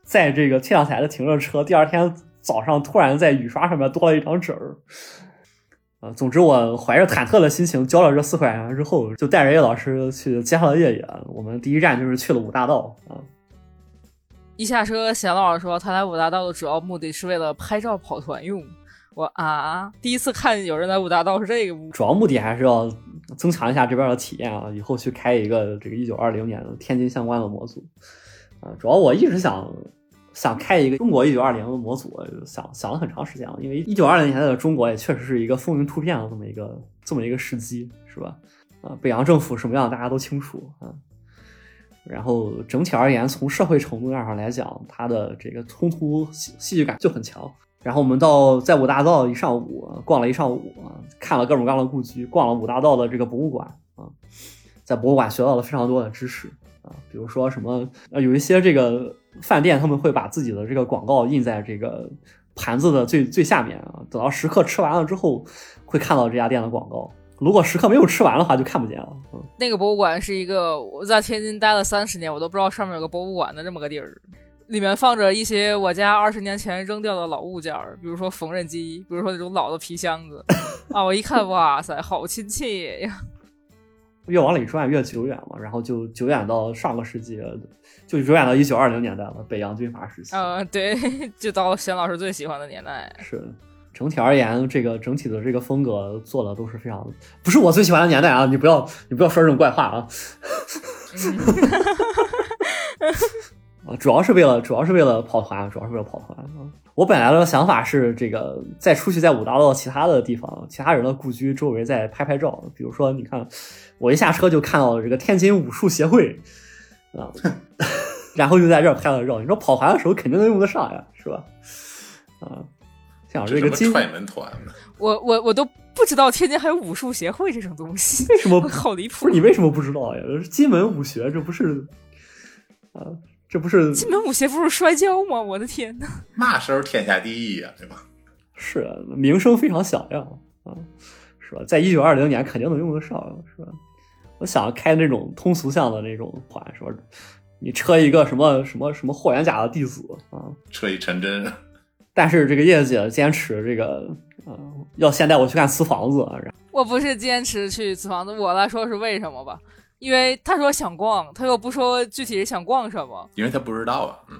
[0.04, 4.76] 在这个庆阳台的停着车，第二天早上突然在雨刷上面多了一张纸儿。
[6.02, 11.08] 啊，总之我怀着忐忑的心情交了这四块钱之后，就带着叶老师去接上了叶叶。
[11.28, 13.14] 我们第一站就是去了五大道啊。
[14.56, 18.60] 一下车，贤老师说他来五大道的主要目的是为了拍照跑团用。
[19.14, 22.90] 我啊，第一次看有人来五大道是这个目主要目的还是要
[23.36, 27.80] 增强一下这边的体验啊，以后去开一个这个一九二零年的天津相关的模组
[28.58, 28.74] 啊。
[28.76, 29.72] 主要我一直想。
[30.34, 33.58] 想开一个中国一九二零的模组，想想了很长时间了。
[33.60, 38.36] 因为一九二零年代的中国也确实是一个风云突变的这么一个这么一个时机，是吧？
[38.80, 40.88] 啊，北洋政府什么样大家都清楚啊。
[42.04, 47.48] 然后整体而言，从社会程度上来讲，它的这个冲突戏戏剧感就很强。
[47.82, 50.74] 然后我们到在五大道一上午逛了一上午，
[51.20, 54.08] 看了各种各样的故居，逛了五大道的这个博物馆啊，
[54.82, 56.48] 在博物馆学到了非常多的知识
[56.82, 59.14] 啊，比如说什么呃，有一些这个。
[59.40, 62.08] 饭店他们会把自己的这个广告印在这个
[62.54, 65.44] 盘子的最最下面啊，等到食客吃完了之后，
[65.86, 67.10] 会看到这家店的广告。
[67.38, 69.08] 如果食客没有吃完的话，就看不见了。
[69.32, 74.16] 嗯，那个博物馆是一个我在天津待了三十年，我都不知道上面有个博物馆的这么个地儿，
[74.68, 80.44] 里面放着一些我家二十年前扔掉的老物件，比如说缝纫机，比如说那种老的皮箱子
[80.92, 83.20] 啊，我一看，哇塞，好亲切呀！
[84.26, 87.40] 越往里转越久远嘛，然后就久远到上个世纪。
[88.06, 90.36] 就久远到一九二零年代了，北洋军阀时期。
[90.36, 90.94] 嗯，对，
[91.38, 93.10] 就到沈老师最喜欢的年代。
[93.20, 93.42] 是，
[93.94, 97.06] 整体而言，这个整体的这个风格做的都是非常，
[97.42, 98.44] 不是我最喜欢的年代啊！
[98.46, 100.06] 你不要，你不要说这种怪话啊！
[103.86, 106.70] 啊，主要是为了，主要是为了跑团，主要是为了跑团啊！
[106.94, 112.62] 我本来的想法是，这个再出去在五大道其他的地方，其他人的故居周围再拍拍照。
[112.74, 113.46] 比如说，你看，
[113.98, 116.38] 我一下车就看到了这个天津武术协会。
[117.12, 117.28] 啊，
[118.34, 119.38] 然后就在这儿拍了照。
[119.38, 121.44] 你说跑团的时候肯定能用得上呀，是吧？
[122.40, 122.64] 啊，
[123.28, 124.50] 像这个金踹门团，
[124.96, 129.26] 我我我都不知道天津还有武术协会这种东西， 为什么好离谱？
[129.26, 130.22] 不是你为什么不知道呀？
[130.50, 131.86] 金门武学，这不是
[132.92, 133.04] 啊？
[133.52, 135.38] 这不是金门武协不是摔跤吗？
[135.38, 136.08] 我的天哪！
[136.34, 137.70] 那时候天下第一呀？
[137.76, 138.02] 对吧？
[138.56, 140.22] 是名声非常响亮
[140.62, 140.72] 啊，
[141.38, 141.62] 是吧？
[141.68, 143.20] 在一九二零年肯定能用得上，
[143.54, 143.68] 是吧？
[144.38, 146.90] 我想开那种通俗向的那种团，说
[147.60, 151.52] 你车一个什么什么什么霍元甲的弟子啊，车一陈真。
[152.14, 154.08] 但是这个叶姐坚持这个，
[154.46, 156.26] 嗯，要先带我去看瓷房子。
[156.70, 159.58] 我不是坚持去瓷房子，我来说是为什么吧？
[160.02, 163.30] 因为他说想逛，他又不说具体是想逛什么。
[163.36, 164.36] 因为他不知道啊，嗯。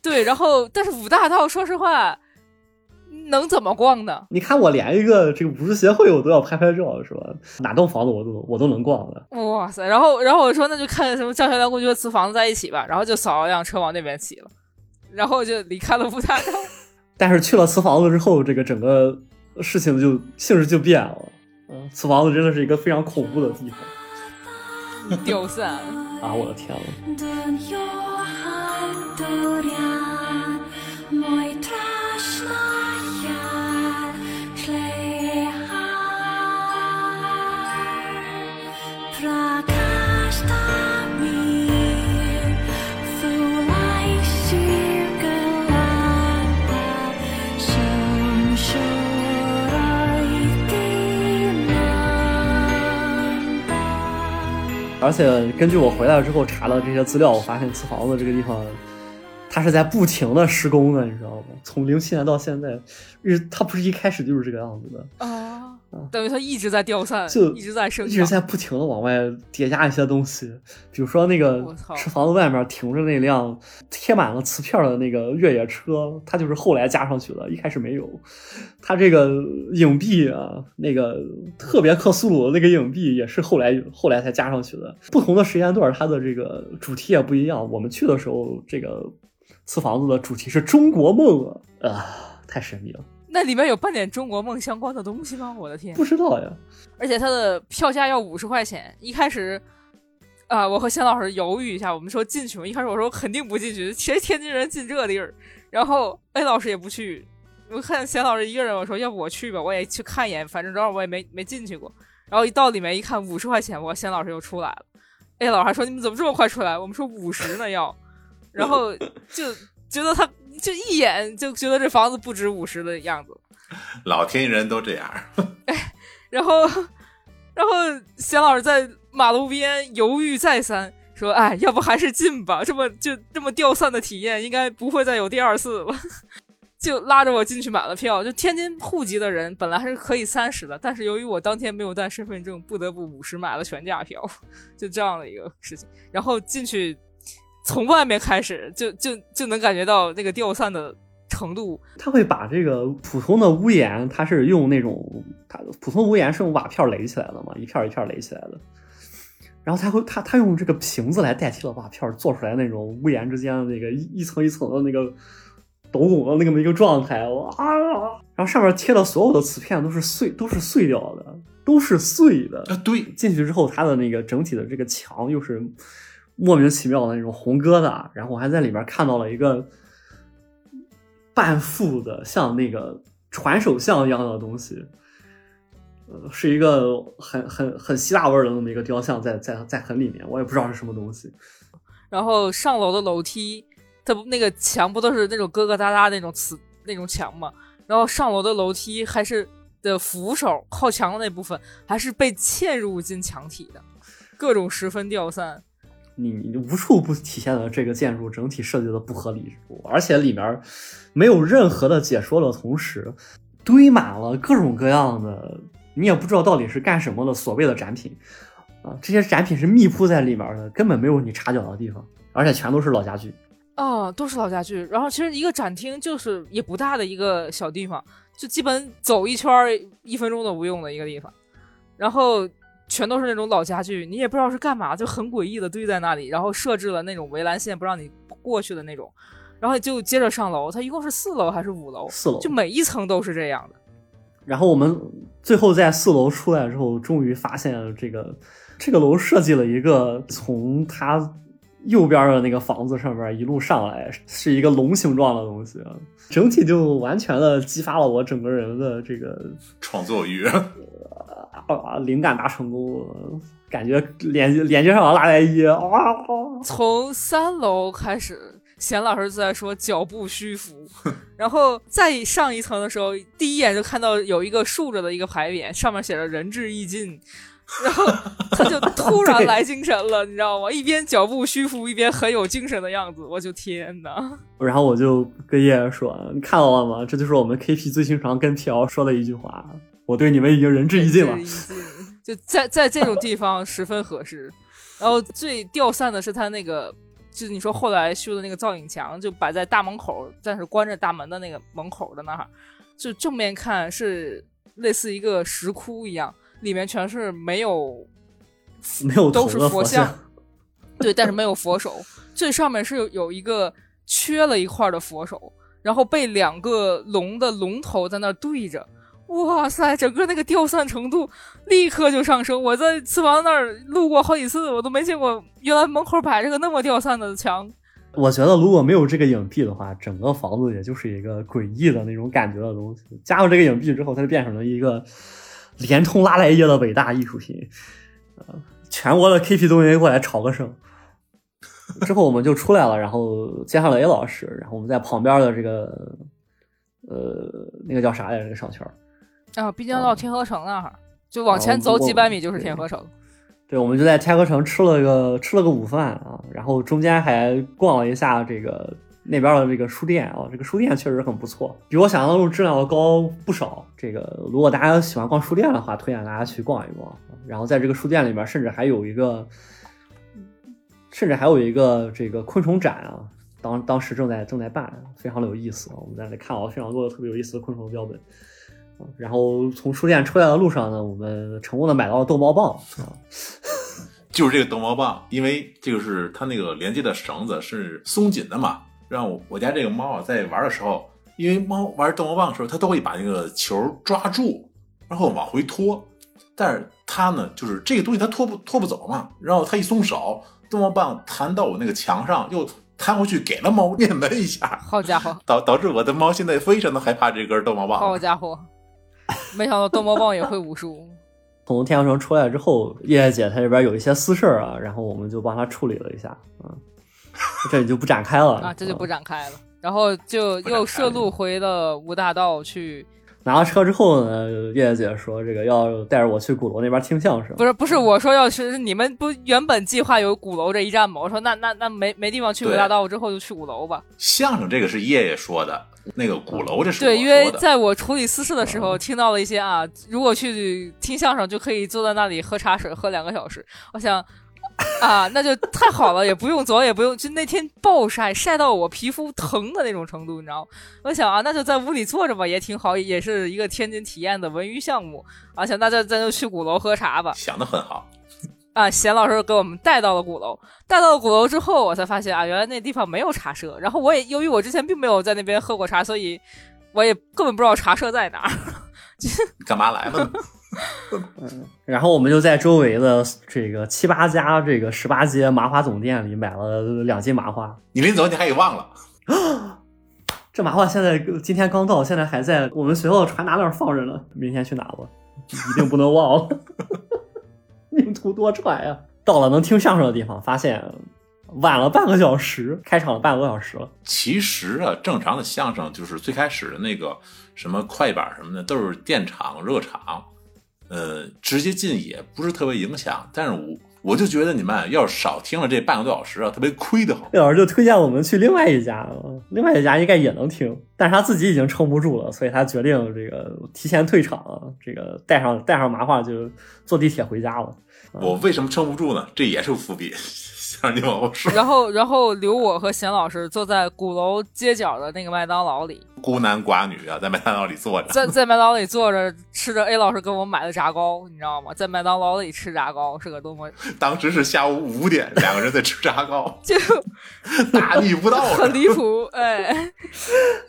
[0.00, 2.18] 对，然后但是五大道，说实话，
[3.28, 4.26] 能怎么逛呢？
[4.30, 7.20] 你看我连一个这个武术协会我都要拍拍照，是吧？
[7.60, 9.26] 哪栋房子我都我都能逛的。
[9.38, 9.86] 哇塞！
[9.86, 14.50] 然后然后我说那就看什么教学良公爵和瓷房子在一起吧，然后就扫了辆车往那边骑了，
[15.10, 16.44] 然后就离开了五大道。
[17.18, 19.14] 但是去了瓷房子之后，这个整个
[19.60, 21.28] 事情就性质就变了。
[21.68, 23.78] 嗯，瓷房子真的是一个非常恐怖的地方
[25.24, 25.78] 吊散，
[26.22, 26.32] 啊！
[26.32, 26.82] 我的天呐！
[55.02, 58.64] 而且根据我回来之后查的这些资料，我发现瓷房子这个地方，
[59.50, 61.41] 它是在不停的施工的，你知道吗？
[61.62, 62.80] 从零七年到现在，
[63.22, 65.78] 日它不是一开始就是这个样子的，啊，
[66.10, 68.26] 等于它一直在掉散，就一直在生一直。
[68.26, 69.18] 在不停的往外
[69.50, 70.50] 叠加一些东西，
[70.90, 73.58] 比如说那个我操瓷房子外面停着那辆
[73.90, 78.08] 贴满了瓷片的那个越野车，它就是后来加上去的，一开始没有。
[78.80, 79.30] 它这个
[79.74, 81.20] 影壁啊，那个
[81.58, 84.96] 特别克苏鲁的那个影壁也是后来后来才加上去的。
[85.10, 87.70] 不同的时间段，它的这个主题也不一样。
[87.70, 89.04] 我们去的时候，这个
[89.64, 91.48] 瓷房子的主题是中国梦
[91.80, 95.54] 啊，啊，太神秘了，那里面有半点中国梦相关的东西吗？
[95.58, 95.94] 我的天！
[95.94, 96.52] 不知道呀。
[96.98, 98.94] 而且它的票价要五十块钱。
[99.00, 99.60] 一开始，
[100.48, 102.66] 啊、我和仙老师犹豫一下，我们说进去吗？
[102.66, 105.32] 一开始我说肯定不进去，谁天津人进这地儿？
[105.70, 107.26] 然后 A 老师也不去，
[107.70, 111.90] 我看仙老师一个人，我说要不我去吧，我也去看一眼，反正正好我也没没进去过。
[112.28, 114.84] 然后一到里面一看，五十块钱，我仙老师又出来了。
[115.38, 116.78] A 老师还说你们怎么这么快出来？
[116.78, 117.94] 我们说五十呢要，
[118.54, 118.94] 然后
[119.32, 119.52] 就
[119.88, 120.28] 觉得他
[120.60, 123.32] 就一眼就觉得这房子不值五十的样子。
[124.04, 125.10] 老天津人都这样。
[126.30, 126.62] 然后，
[127.54, 127.72] 然后
[128.16, 135.94] 贤老师在马路边犹豫再三，说：“哎，要不还是进吧，这么就这么掉散的体验，应该不会再有第二次了。”
[136.80, 138.24] 就拉着我进去买了票。
[138.24, 144.20] 就天津户籍的人本来还是可以三十的，但是由于我当天没有带身份证，不得不五十买了全价票，
[144.76, 145.88] 就这样的一个事情。
[146.10, 146.98] 然后进去，
[147.64, 150.94] 从外面开始就就就能感觉到那个掉散的
[151.28, 158.60] 程度他会把这个普通的屋檐，它是用那种，它普通屋檐是用瓦片垒起来的嘛，一片一片垒起来的。
[159.64, 165.04] 然后他会他他用这个瓶子来代替了瓦片，做出来那种屋檐之间的那个一一层一层的那个
[165.92, 167.54] 斗拱的那么一个状态，哇！
[168.34, 172.58] 然后上面贴的所有的瓷片都是碎，都是碎掉的，都是碎的。
[172.68, 175.62] 啊，对，进去之后，它的那个整体的这个墙又是
[176.44, 179.64] 莫名其妙的那种红疙瘩，然后我还在里面看到了一个
[181.32, 184.84] 半副的像那个传手像一样的东西，
[186.08, 191.32] 呃，是一个很很很希腊味儿的那么一个雕像在在在很里面，我也不知道是什么东西。
[192.10, 193.64] 然后上楼的楼梯，
[194.04, 197.52] 它不那个墙不都是那种疙疙瘩瘩那种瓷那种墙吗？
[197.86, 199.48] 然后上楼的楼梯还是
[199.80, 203.80] 的扶手靠墙的那部分还是被嵌入进墙体的，
[204.36, 205.62] 各种十分掉散。
[206.14, 209.54] 你无处不体现了这个建筑整体设计的不合理，
[209.84, 210.60] 而且里面
[211.12, 213.12] 没有任何的解说的同时，
[213.64, 215.60] 堆满了各种各样的
[215.94, 218.14] 你也不知道到底是干什么的所谓的展品
[218.82, 223.32] 啊，这些展品是密铺在里面的，根本没有你插脚的地方，而且全都是老家具。
[223.76, 224.86] 哦，都是老家具。
[224.90, 228.04] 然后其实一个展厅就是也不大的一个小地方，
[228.36, 229.50] 就基本走一圈
[230.02, 231.32] 一分钟都不用的一个地方。
[231.96, 232.46] 然后
[232.92, 238.10] 全都是那种老家具，你也不知道是干嘛，就很诡异的堆在那里，然后设置了那种围栏线不让你
[238.42, 239.10] 过去的那种。
[239.58, 242.06] 然后就接着上楼，它一共是四楼还是五楼？
[242.10, 243.76] 四楼就每一层都是这样的。
[244.44, 244.94] 然后我们
[245.42, 248.36] 最后在四楼出来之后，终于发现这个
[248.76, 251.32] 这个楼设计了一个从它
[251.86, 255.96] 右边的那个房子上面一路上来，是一个龙形状的东西，啊，
[256.28, 259.40] 整体就完全的激发了我整个人的这个
[259.80, 260.44] 创作欲，
[261.52, 263.06] 啊灵感大成功，
[263.70, 265.78] 感觉连连接上了拉莱伊啊！
[266.64, 270.74] 从三楼开始，贤老师就在说脚步虚浮，
[271.36, 277.20] 然后再上一层的时候，第一眼就看到有一个竖着的一个牌匾，上面写着“仁至义尽”，
[277.84, 278.04] 然后
[278.50, 280.70] 他就 突然来精神了，你知道吗？
[280.70, 284.38] 一边脚步虚浮，一边很有精神的样子，我就天哪！
[284.58, 287.04] 然后我就跟叶叶说：“你看到了吗？
[287.04, 289.64] 这就是我们 KP 最经常跟 PL 说的一句话，
[290.12, 291.38] 我对你们已经仁至义尽了。
[292.22, 294.52] 就在在这种地方十分合适。
[295.00, 296.94] 然后最掉散的是他那个，
[297.32, 302.46] 就是你说后来修的那个造影墙，就摆在大门口，但是关着大门的那个门口的那儿。
[302.96, 304.44] 就正面看是
[304.76, 308.06] 类似一个石窟一样，里面全是没有
[309.02, 310.16] 没有都是佛像，
[310.98, 312.00] 对，但是没有佛手，
[312.34, 313.72] 最上面是有有一个
[314.06, 318.86] 缺了一块的佛手，然后被两个龙的龙头在那儿对着。
[319.32, 321.28] 哇塞，整个那个掉散程度
[321.66, 322.62] 立刻就上升。
[322.62, 327.70] 我在祠房那儿路过好几次，我都没见过，原来门口摆着个那么掉散的墙。
[328.14, 333.02] 我觉得如果没有这个影壁的话，整个房子也就是一个诡异的那种感觉的东西。
[333.24, 335.02] 加入这个影壁之后，它就变成了一个
[335.78, 337.56] 连通拉莱耶的伟大艺术品。
[338.36, 338.54] 呃，
[338.90, 340.74] 全国的 KP 都应该过来朝个圣。
[342.02, 345.86] 之后我们就出来了，然后接上了 A 老师，然后我们在旁边的这个
[347.08, 347.50] 呃
[347.86, 348.44] 那个叫啥来着？
[348.44, 348.86] 那个商圈，
[349.56, 350.92] 啊，滨江到天河城那儿，
[351.28, 353.04] 就往前走几百米就是天河城。
[353.68, 363.84] 对，我们就在天河城吃了个吃了个午饭啊，然后中间还逛了一下这个那边的这个书店啊，这个书店确实很不错，比我想象中质量要高不少。
[363.96, 367.14] 这个如果大家喜欢逛书店的话，推荐大家去逛一逛。
[367.46, 369.46] 然后在这个书店里面，甚至还有一个，
[371.10, 373.20] 甚至还有一个这个昆虫展啊，
[373.60, 375.90] 当当时正在正在办，非常的有意思。
[375.94, 378.18] 我们在那看到了非常多的特别有意思的昆虫标本。
[378.98, 383.10] 啊然后从书店出来的路上呢，我们成功的买到了逗猫棒啊，
[384.30, 394.68] 就是这个逗猫棒，因为这个是它那个连接的绳子是松紧的嘛，让我我家这个猫啊在玩的时候，因为猫玩逗猫棒的时候，它都会把那个球抓住，
[395.08, 396.02] 然后往回拖，
[396.54, 402.66] 但是它呢，就是这个东西它拖不拖不走嘛，然后它一松手，逗猫棒弹到我那个墙上，又
[402.96, 407.98] 弹回去给了猫面门一下，好家伙，导导致我的猫现在非常的害怕这根逗猫棒。
[407.98, 408.58] 好家伙！
[409.56, 411.08] 没想到逗猫棒也会武术。
[411.64, 416.76] 从天桥城出来之后，叶叶姐她这边有一些私事儿啊，然后我们就帮她处理了一下，嗯，
[417.70, 419.56] 这里就不展开了啊，这就不展开了。
[419.80, 423.06] 然后就又顺路回了五大道去，
[423.44, 431.20] 拿到车之后呢，叶叶姐说这个要带着我去鼓楼那边听相声，不是不是，我说要去你们不原本计划有鼓楼这一站吗？
[431.20, 434.02] 我说那那那没没地方去五对大道之后就去鼓楼吧。
[434.18, 437.50] 相声这个是叶叶说的，那个鼓楼这是对，因为。
[437.58, 443.64] 在我处理私事的时候，听到了一些啊，如果去听相声就可以坐在那里喝茶水喝两个小时。
[443.92, 444.24] 我想
[445.00, 450.68] 啊，那就太好了，也不用走，也不用，就那天暴晒，晒到我皮肤疼的那种程度，你知道吗？
[451.02, 455.24] 我想啊，那就在屋里坐着吧，也挺好，也是一个天津体验的文娱项目。
[455.54, 457.32] 啊，想那就咱就去鼓楼喝茶吧。
[457.34, 458.06] 想的很好，
[458.74, 463.76] 啊，贤老师给我们带到了鼓楼，带到了鼓楼之后，我才发现啊，原来那地方没有茶社。
[463.80, 466.40] 然后我也由于我之前并没有在那边喝过茶，所以
[466.92, 468.50] 我也根本不知道茶社在哪儿。
[469.18, 469.28] 你
[469.66, 470.30] 干嘛来了呢？
[471.84, 478.86] 然后我们就在周围的这个七八家这个十八街麻花总店里买了两斤麻花，你临走你还给忘了，
[480.52, 485.04] 这麻花现在今天刚到，现在还在我们学校的传达那儿放着呢，明天去拿吧，
[485.50, 486.48] 一定不能忘了。
[487.90, 488.98] 命途多舛呀！
[489.24, 490.82] 到了能听相声的地方，发现
[491.56, 493.86] 晚了半个小时，开场了半个多小时了。
[494.04, 497.14] 其实啊，正常的相声就是最开始的那个
[497.54, 500.24] 什么快板什么的，都是电场热场，
[500.92, 503.26] 呃，直接进也不是特别影响。
[503.32, 507.30] 但是我我就觉得你们啊要是少听了这半个多小时啊，特别亏的慌。
[507.32, 516.50] 魏老师就推荐我们去另外一家，呃另外一家应该也能听，但是他自己已经撑不住了，所以他决定这个提前退场，这个带上带上麻花就
[516.84, 517.74] 坐地铁回家了。
[518.12, 519.26] 我为什么撑不住呢？
[519.34, 520.51] 这也是个伏笔，想
[520.82, 521.50] 让你往后说。
[521.54, 531.72] 然后，然后留我和贤老师坐在鼓楼街角的那个麦当劳里，孤男寡女啊，在麦当劳里坐着，在在麦当劳里坐着吃着 A 老师给我们买的炸糕，你知道吗？
[531.72, 536.76] 在麦当劳里吃炸糕是个多么 当时是下午五点，两个人在吃炸糕， 就
[537.72, 538.40] 大逆不道。
[538.40, 539.92] 很离谱，哎。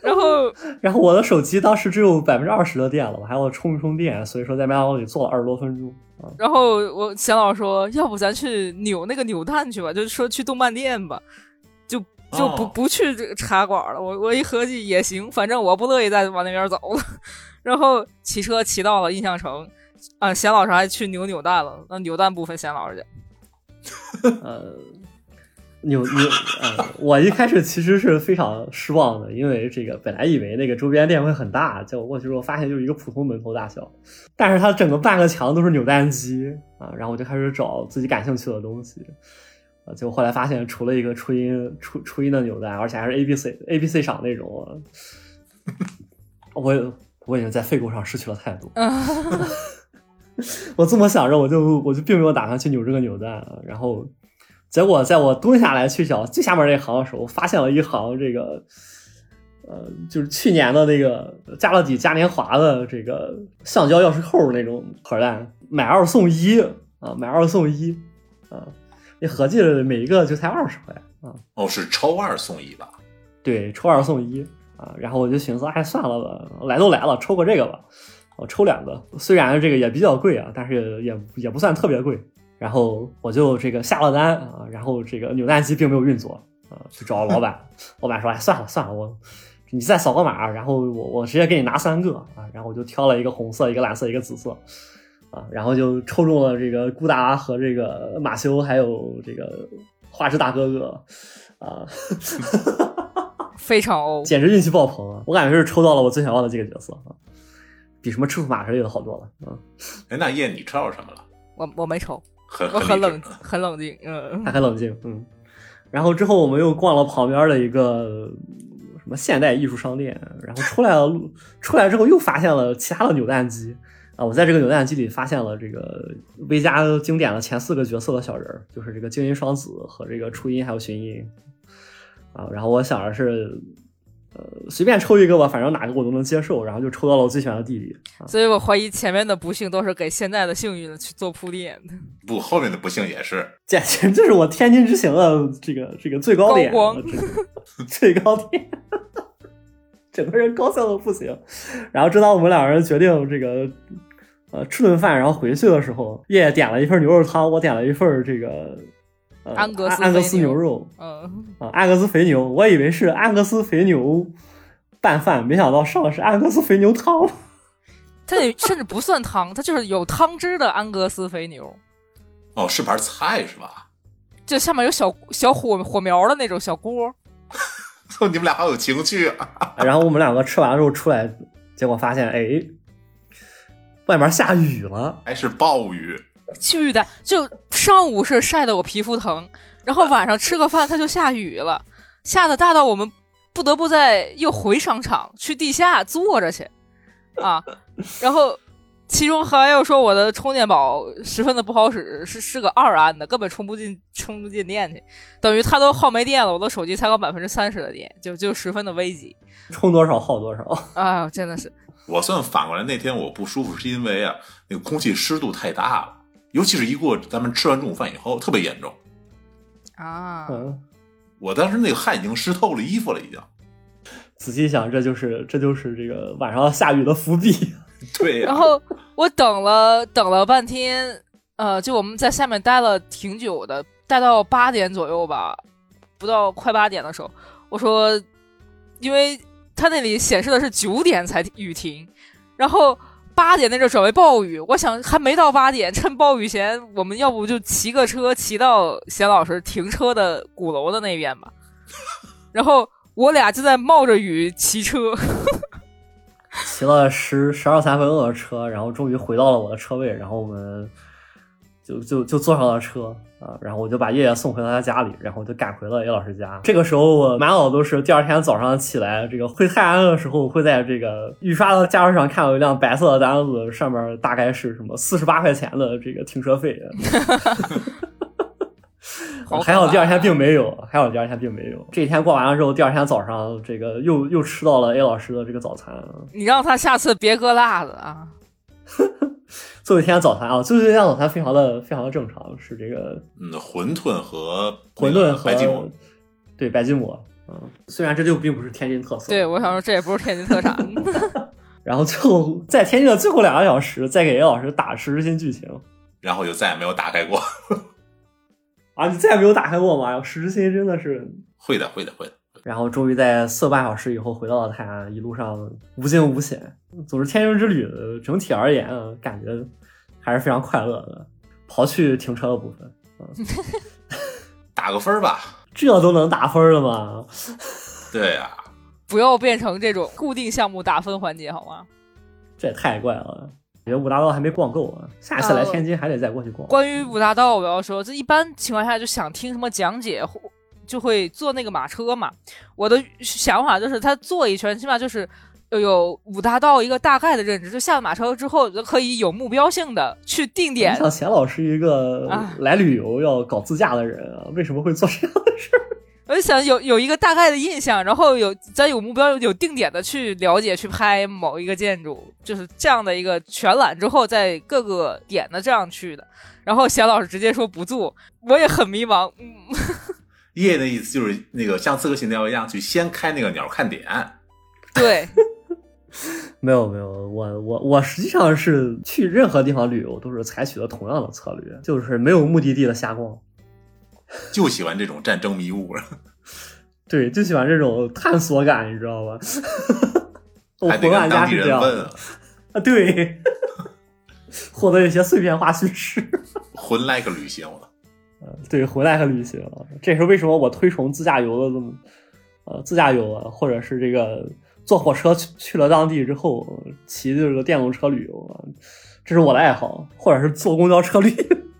[0.00, 5.94] 然后然后我的手机当时只有百分之二十的电了，我还要充一充电，所以说在麦当劳里坐了二十多分钟。
[6.24, 11.20] 啊，然后我贤老师说，要不咱去扭那个扭蛋去吧，就是说去动漫店吧，
[11.86, 11.98] 就
[12.32, 14.00] 就不、哦不去这个茶馆了。
[14.00, 17.02] 我我一合计也行，反正我不乐意再往那边走了。
[17.62, 19.68] 然后骑车骑到了印象城，
[20.18, 21.84] 啊，贤老师还去扭扭蛋了。
[21.88, 22.96] 那扭蛋部分贤老师
[23.82, 24.74] 讲， 呃，
[25.84, 26.10] 扭扭，
[26.60, 33.90] 呃，我一开始其实是非常失望的，因为这个本来以为那个周边店会很大，结果过去之后发现就是一个普通门头大小，
[34.36, 39.02] 但是它整个半个墙都是扭蛋机啊，然后我就开始找自己感兴趣的东西。
[39.84, 44.82] 啊，结果后来发现，除了一个初音初初音的扭蛋，而且还是 A B C A B C 赏那种，
[46.54, 46.94] 我
[47.26, 48.72] 我已经在废购上失去了态度。
[50.74, 54.08] 我这么想着，我就我就并没有打算去扭这个扭蛋，啊然后
[54.74, 58.60] 结果在我蹲下来去找最下面那行的时候，发现了一行这个
[59.68, 66.60] 呃，就是去年的那个加勒比嘉年华的这个橡胶钥匙扣那种盒蛋，买二送一
[66.98, 67.96] 啊，买二送一
[68.48, 68.66] 啊，
[69.20, 72.90] 你合计每一个就才二十块啊，哦，是抽二送一吧？
[73.44, 74.44] 对，抽二送一
[74.76, 77.78] 啊，然后我就寻思，哎，算了吧，来都来了，抽个这个吧，
[78.36, 82.20] 我抽两个，虽然这个也比较贵啊，但是也也不算特别贵。
[82.58, 87.58] 然后我就这个下了单啊，然后这个扭蛋机并没有运作啊，去找老板，
[88.00, 89.16] 老板说，哎，算了算了，我
[89.70, 94.56] 你再扫个码，然后我我直接给你拿三个啊，然后我就挑了一个红色、一个蓝色、一个紫色
[95.30, 99.68] 啊，然后就抽中了这个顾达和这个马修，还有这个
[100.10, 101.04] 花枝大哥哥
[101.58, 101.84] 啊。
[103.56, 104.22] 非常欧。
[104.26, 105.22] 简直运气爆棚啊！
[105.26, 107.14] 我感觉是抽到了我最想要的这个角色啊，
[108.02, 109.56] 比什么赤兔马之类的好多了啊！
[110.10, 111.24] 哎，那叶你抽到什么了？
[111.56, 112.22] 我我没抽，
[112.54, 115.24] 很我很冷很冷静，嗯他，很冷静，嗯。
[115.90, 118.30] 然后之后我们又逛了旁边的一个
[118.98, 123.76] 什么现代艺术商店，然后出来了，路出来之后又发现了其他的扭蛋机
[124.16, 124.24] 啊！
[124.24, 126.14] 我在这个扭蛋机里发现了这个
[126.48, 131.28] V 加经典的前四个角色的小人儿，就是这个精音双子和这个初音还有寻音
[132.32, 132.48] 啊。
[132.52, 133.60] 然后我想着是。
[134.36, 138.26] 呃，随便抽一个吧，反正哪个我都能接受，然后就抽到了我最喜欢的弟弟啊！
[138.26, 141.94] 所以我怀疑前面的不幸都是给现在的幸运去做铺垫的。
[142.26, 143.46] 不，后面的不幸也是。
[143.64, 147.26] 简直就是我天津之行的这个这个最高点，高光这个
[147.86, 148.68] 最高点，
[150.10, 151.38] 整个人高兴的不行。
[151.92, 153.70] 然后直到我们两个人决定这个
[154.50, 158.76] 呃吃顿饭，然后回去的时候，叶叶点了一份牛肉汤，我点了一份这个。
[159.44, 164.26] 呃安格斯安格斯牛牛肉嗯，啊，安格斯肥牛，我以为是安格斯肥牛
[165.00, 167.28] 拌饭，没想到上的是安格斯肥牛汤。
[168.26, 171.76] 它也甚至不算汤，它就是有汤汁的安格斯肥牛，
[172.54, 173.88] 哦，是盘菜是吧？
[174.46, 177.14] 就下面有小小火火苗的那种小锅。
[178.20, 179.74] 你们俩好有情趣啊！
[179.78, 181.30] 然后我们两个吃完之后出来，
[181.74, 182.64] 结果发现，哎，
[184.06, 185.20] 外面下雨了。
[185.24, 186.18] 还是暴雨，
[186.60, 189.48] 去的，就上午是晒得我皮肤疼，
[189.84, 191.84] 然后晚上吃个饭它就下雨了，
[192.22, 193.10] 下的大到我们
[193.52, 196.68] 不得不再又回商场去地下坐着去。
[197.36, 197.62] 啊，
[198.20, 198.56] 然后
[199.08, 205.02] 其中还有说我的充电宝十分的不好使，是是个二安的，根本充不进充不进电去，
[205.40, 209.36] 等于它都耗没电了，我的手机才有百分之三十的电，就就十分的危急。
[209.70, 210.62] 充多少耗多少。
[210.94, 211.72] 啊，真的是。
[212.06, 214.34] 我算反过来，那天我不舒服是因为啊，
[214.68, 216.13] 那个空气湿度太大了，
[216.54, 218.94] 尤其是一过咱们吃完中午饭以后，特别严重。
[219.96, 220.80] 啊，嗯，
[221.40, 223.40] 我当时那个汗已经湿透了衣服了，已经。
[224.36, 227.74] 仔细想，这就是这就是这个晚上下雨的伏笔。
[228.16, 228.80] 对呀、然后
[229.16, 231.20] 我等了等了半天，
[231.56, 235.56] 呃，就我们在下面待了挺久的，待到八点左右吧，
[236.18, 237.28] 不到快八点的时候，
[237.68, 238.22] 我说，
[239.00, 239.40] 因为
[239.74, 242.06] 他那里显示的是九点才雨停，
[242.56, 242.96] 然后
[243.34, 251.52] 八点那阵转为暴雨，我想还没到八点，趁暴雨前，我们要不就骑个车骑到贤老师停车的鼓楼的那边吧，
[252.52, 255.14] 然后我俩就在冒着雨骑车。
[256.66, 260.88] 骑了十十二三分钟的车，然后终于回到了我的车位，然后我们
[261.82, 266.58] 就就就坐上了车啊，然后我就把叶叶送回了他家里，然后我就赶回了叶老师家。
[266.64, 276.80] 这个时候我满脑都是第二天早上起来，这个回泰安的时候，会在这个雨刷的驾驶上看到一辆白色的单子，上面大概是什么四十八块钱的这个停车费。
[279.46, 281.86] 好 还好第二天并没有，还好第二天并没有。
[281.92, 285.94] 这一天过完了之后，第二天早上这个又又吃到了 A 老师的这个早餐。
[286.32, 288.26] 你让他下次别搁辣子啊！
[289.82, 295.90] 最后一天早餐啊，最后一天早餐非常的非常的正常，是这个嗯，馄饨和馄饨和白吉馍，
[296.56, 297.22] 对白吉馍。
[297.46, 299.28] 嗯，虽然这就并不是天津特色。
[299.28, 300.74] 对，我想说这也不是天津特产。
[301.84, 305.68] 然后最后在天津的最后两个小时，再给叶老师打实时新剧情
[306.22, 307.38] 然后就再也没有打开过。
[308.96, 309.08] 啊！
[309.08, 310.22] 你再也没有打开过吗？
[310.22, 311.30] 实时新真的是。
[311.56, 312.32] 会的，会的，会的。
[312.64, 316.60] 然后终于在四个半小时以后回到了泰安，一路上无惊无险。
[317.06, 317.86] 总之，天津之旅
[318.20, 319.64] 整体而言啊，感觉
[320.18, 321.26] 还是非常快乐的，
[321.68, 322.90] 刨去停车的部分，
[324.74, 325.40] 打个分儿吧。
[325.74, 327.26] 这都能打分了吗？
[328.12, 328.48] 对呀、
[329.08, 331.84] 不要变成这种固定项目打分环节，好吗？
[332.56, 333.50] 这也太怪了。
[333.84, 336.66] 觉得五大道还没逛够啊，下次来天津还得再过去逛。
[336.68, 340.40] 关于五大道，我要说，这一般情况下就想听什么讲解，或
[340.86, 342.30] 就会坐那个马车嘛。
[342.76, 345.28] 我的想法就是，他坐一圈，起码就是
[345.70, 350.94] 有有五大道一个大概的认知，就下了马车之后，就可以有目标性的去定点。
[350.96, 355.80] 像钱老师一个啊来旅游要搞自驾的人啊，为什么会做这样的事儿？
[356.26, 366.26] 我就想有有一个大概的印象，然后有咱有目标、有定点的去了解、去拍某一个建筑，就是这样的一个全览之后，在各个点的这样去的。
[366.64, 368.16] 然后贤老师直接说不做，
[368.48, 369.30] 我也很迷茫。
[369.38, 369.52] 嗯，
[370.54, 374.04] 叶的意思就是那个像《刺客信条》一样，去先开那个鸟看点。
[374.94, 375.28] 对，
[376.60, 383.36] 没有没有，我我我实际上是去任何地方旅游都是采取的同样的策略，就是没有目的地的瞎逛。
[384.52, 385.94] 就喜欢这种战争迷雾，
[387.08, 389.38] 对，就喜欢这种探索感，你知道吧？
[390.80, 392.10] 我还得魂玩家是这样啊，
[392.72, 393.40] 啊，对，
[394.72, 396.22] 获得一些碎片化叙事。
[396.74, 397.90] 魂 like 旅行了。
[398.68, 399.60] 对，回来和旅行，
[400.02, 401.92] 这也是为什么我推崇自驾游的这么，
[402.64, 404.48] 呃，自驾游啊，或者是这个
[404.84, 406.66] 坐火车去去了当地之后，
[407.06, 408.66] 骑这个电动车旅游，
[409.24, 411.30] 这是我的爱好，或者是坐公交车旅。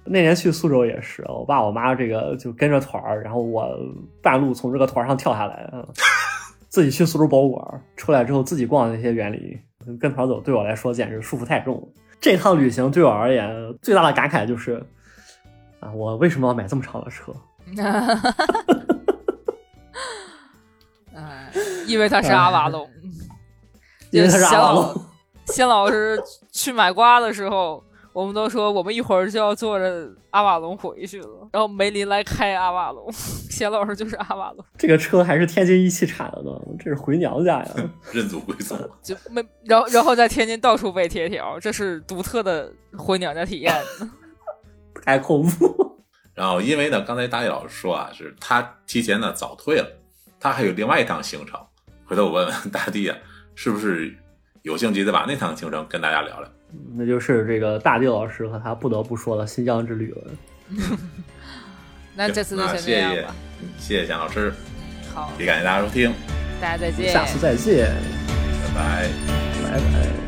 [0.06, 3.66] 那年去苏州也是，我爸我妈这个就跟着团儿，然后我
[4.22, 5.82] 半路从这个团儿上跳下来，啊，
[6.68, 9.58] 自己去苏州博物馆，出来之后自己逛那些园林，
[9.98, 11.88] 跟团走对我来说简直束缚太重了。
[12.20, 13.50] 这趟旅行对我而言
[13.80, 14.82] 最大的感慨就是，
[15.84, 17.32] 啊，我为什么要买这么长的车？
[21.14, 21.52] 哎，
[21.86, 22.88] 因为他是阿瓦隆，
[24.10, 25.04] 因为他是阿瓦隆。
[25.48, 26.18] 仙老师
[26.50, 27.84] 去买瓜的时候，
[28.14, 37.70] 我们都说我们一会儿就要坐着阿瓦隆回去了，然后梅林来开阿瓦隆，仙老师就是阿瓦隆，这个车还是天津一汽产的呢，这是回娘家呀！
[38.10, 38.78] 认祖归宗。
[39.02, 43.74] 就没，然后然后在天津到处被贴条，这是独特的回娘家体验。
[45.04, 46.02] 太恐怖。
[46.34, 49.86] 然后因为呢，刚才大一老师说啊，是他提前呢早退了，
[50.40, 51.60] 他还有另外一趟行程。
[52.06, 53.16] 回头我问问大地啊，
[53.54, 54.12] 是不是
[54.62, 56.48] 有兴趣再把那趟行程跟大家聊聊？
[56.96, 60.22] 那就是这个大地老师和他不得不说的新疆之旅了。
[62.16, 63.34] 那这次就那谢谢先这样吧。
[63.78, 64.52] 谢谢蒋老师，
[65.14, 66.12] 好，也感谢大家收听，
[66.60, 67.12] 大家再见。
[67.12, 67.86] 下次再见，
[68.74, 69.08] 拜拜。
[69.62, 70.23] 拜拜。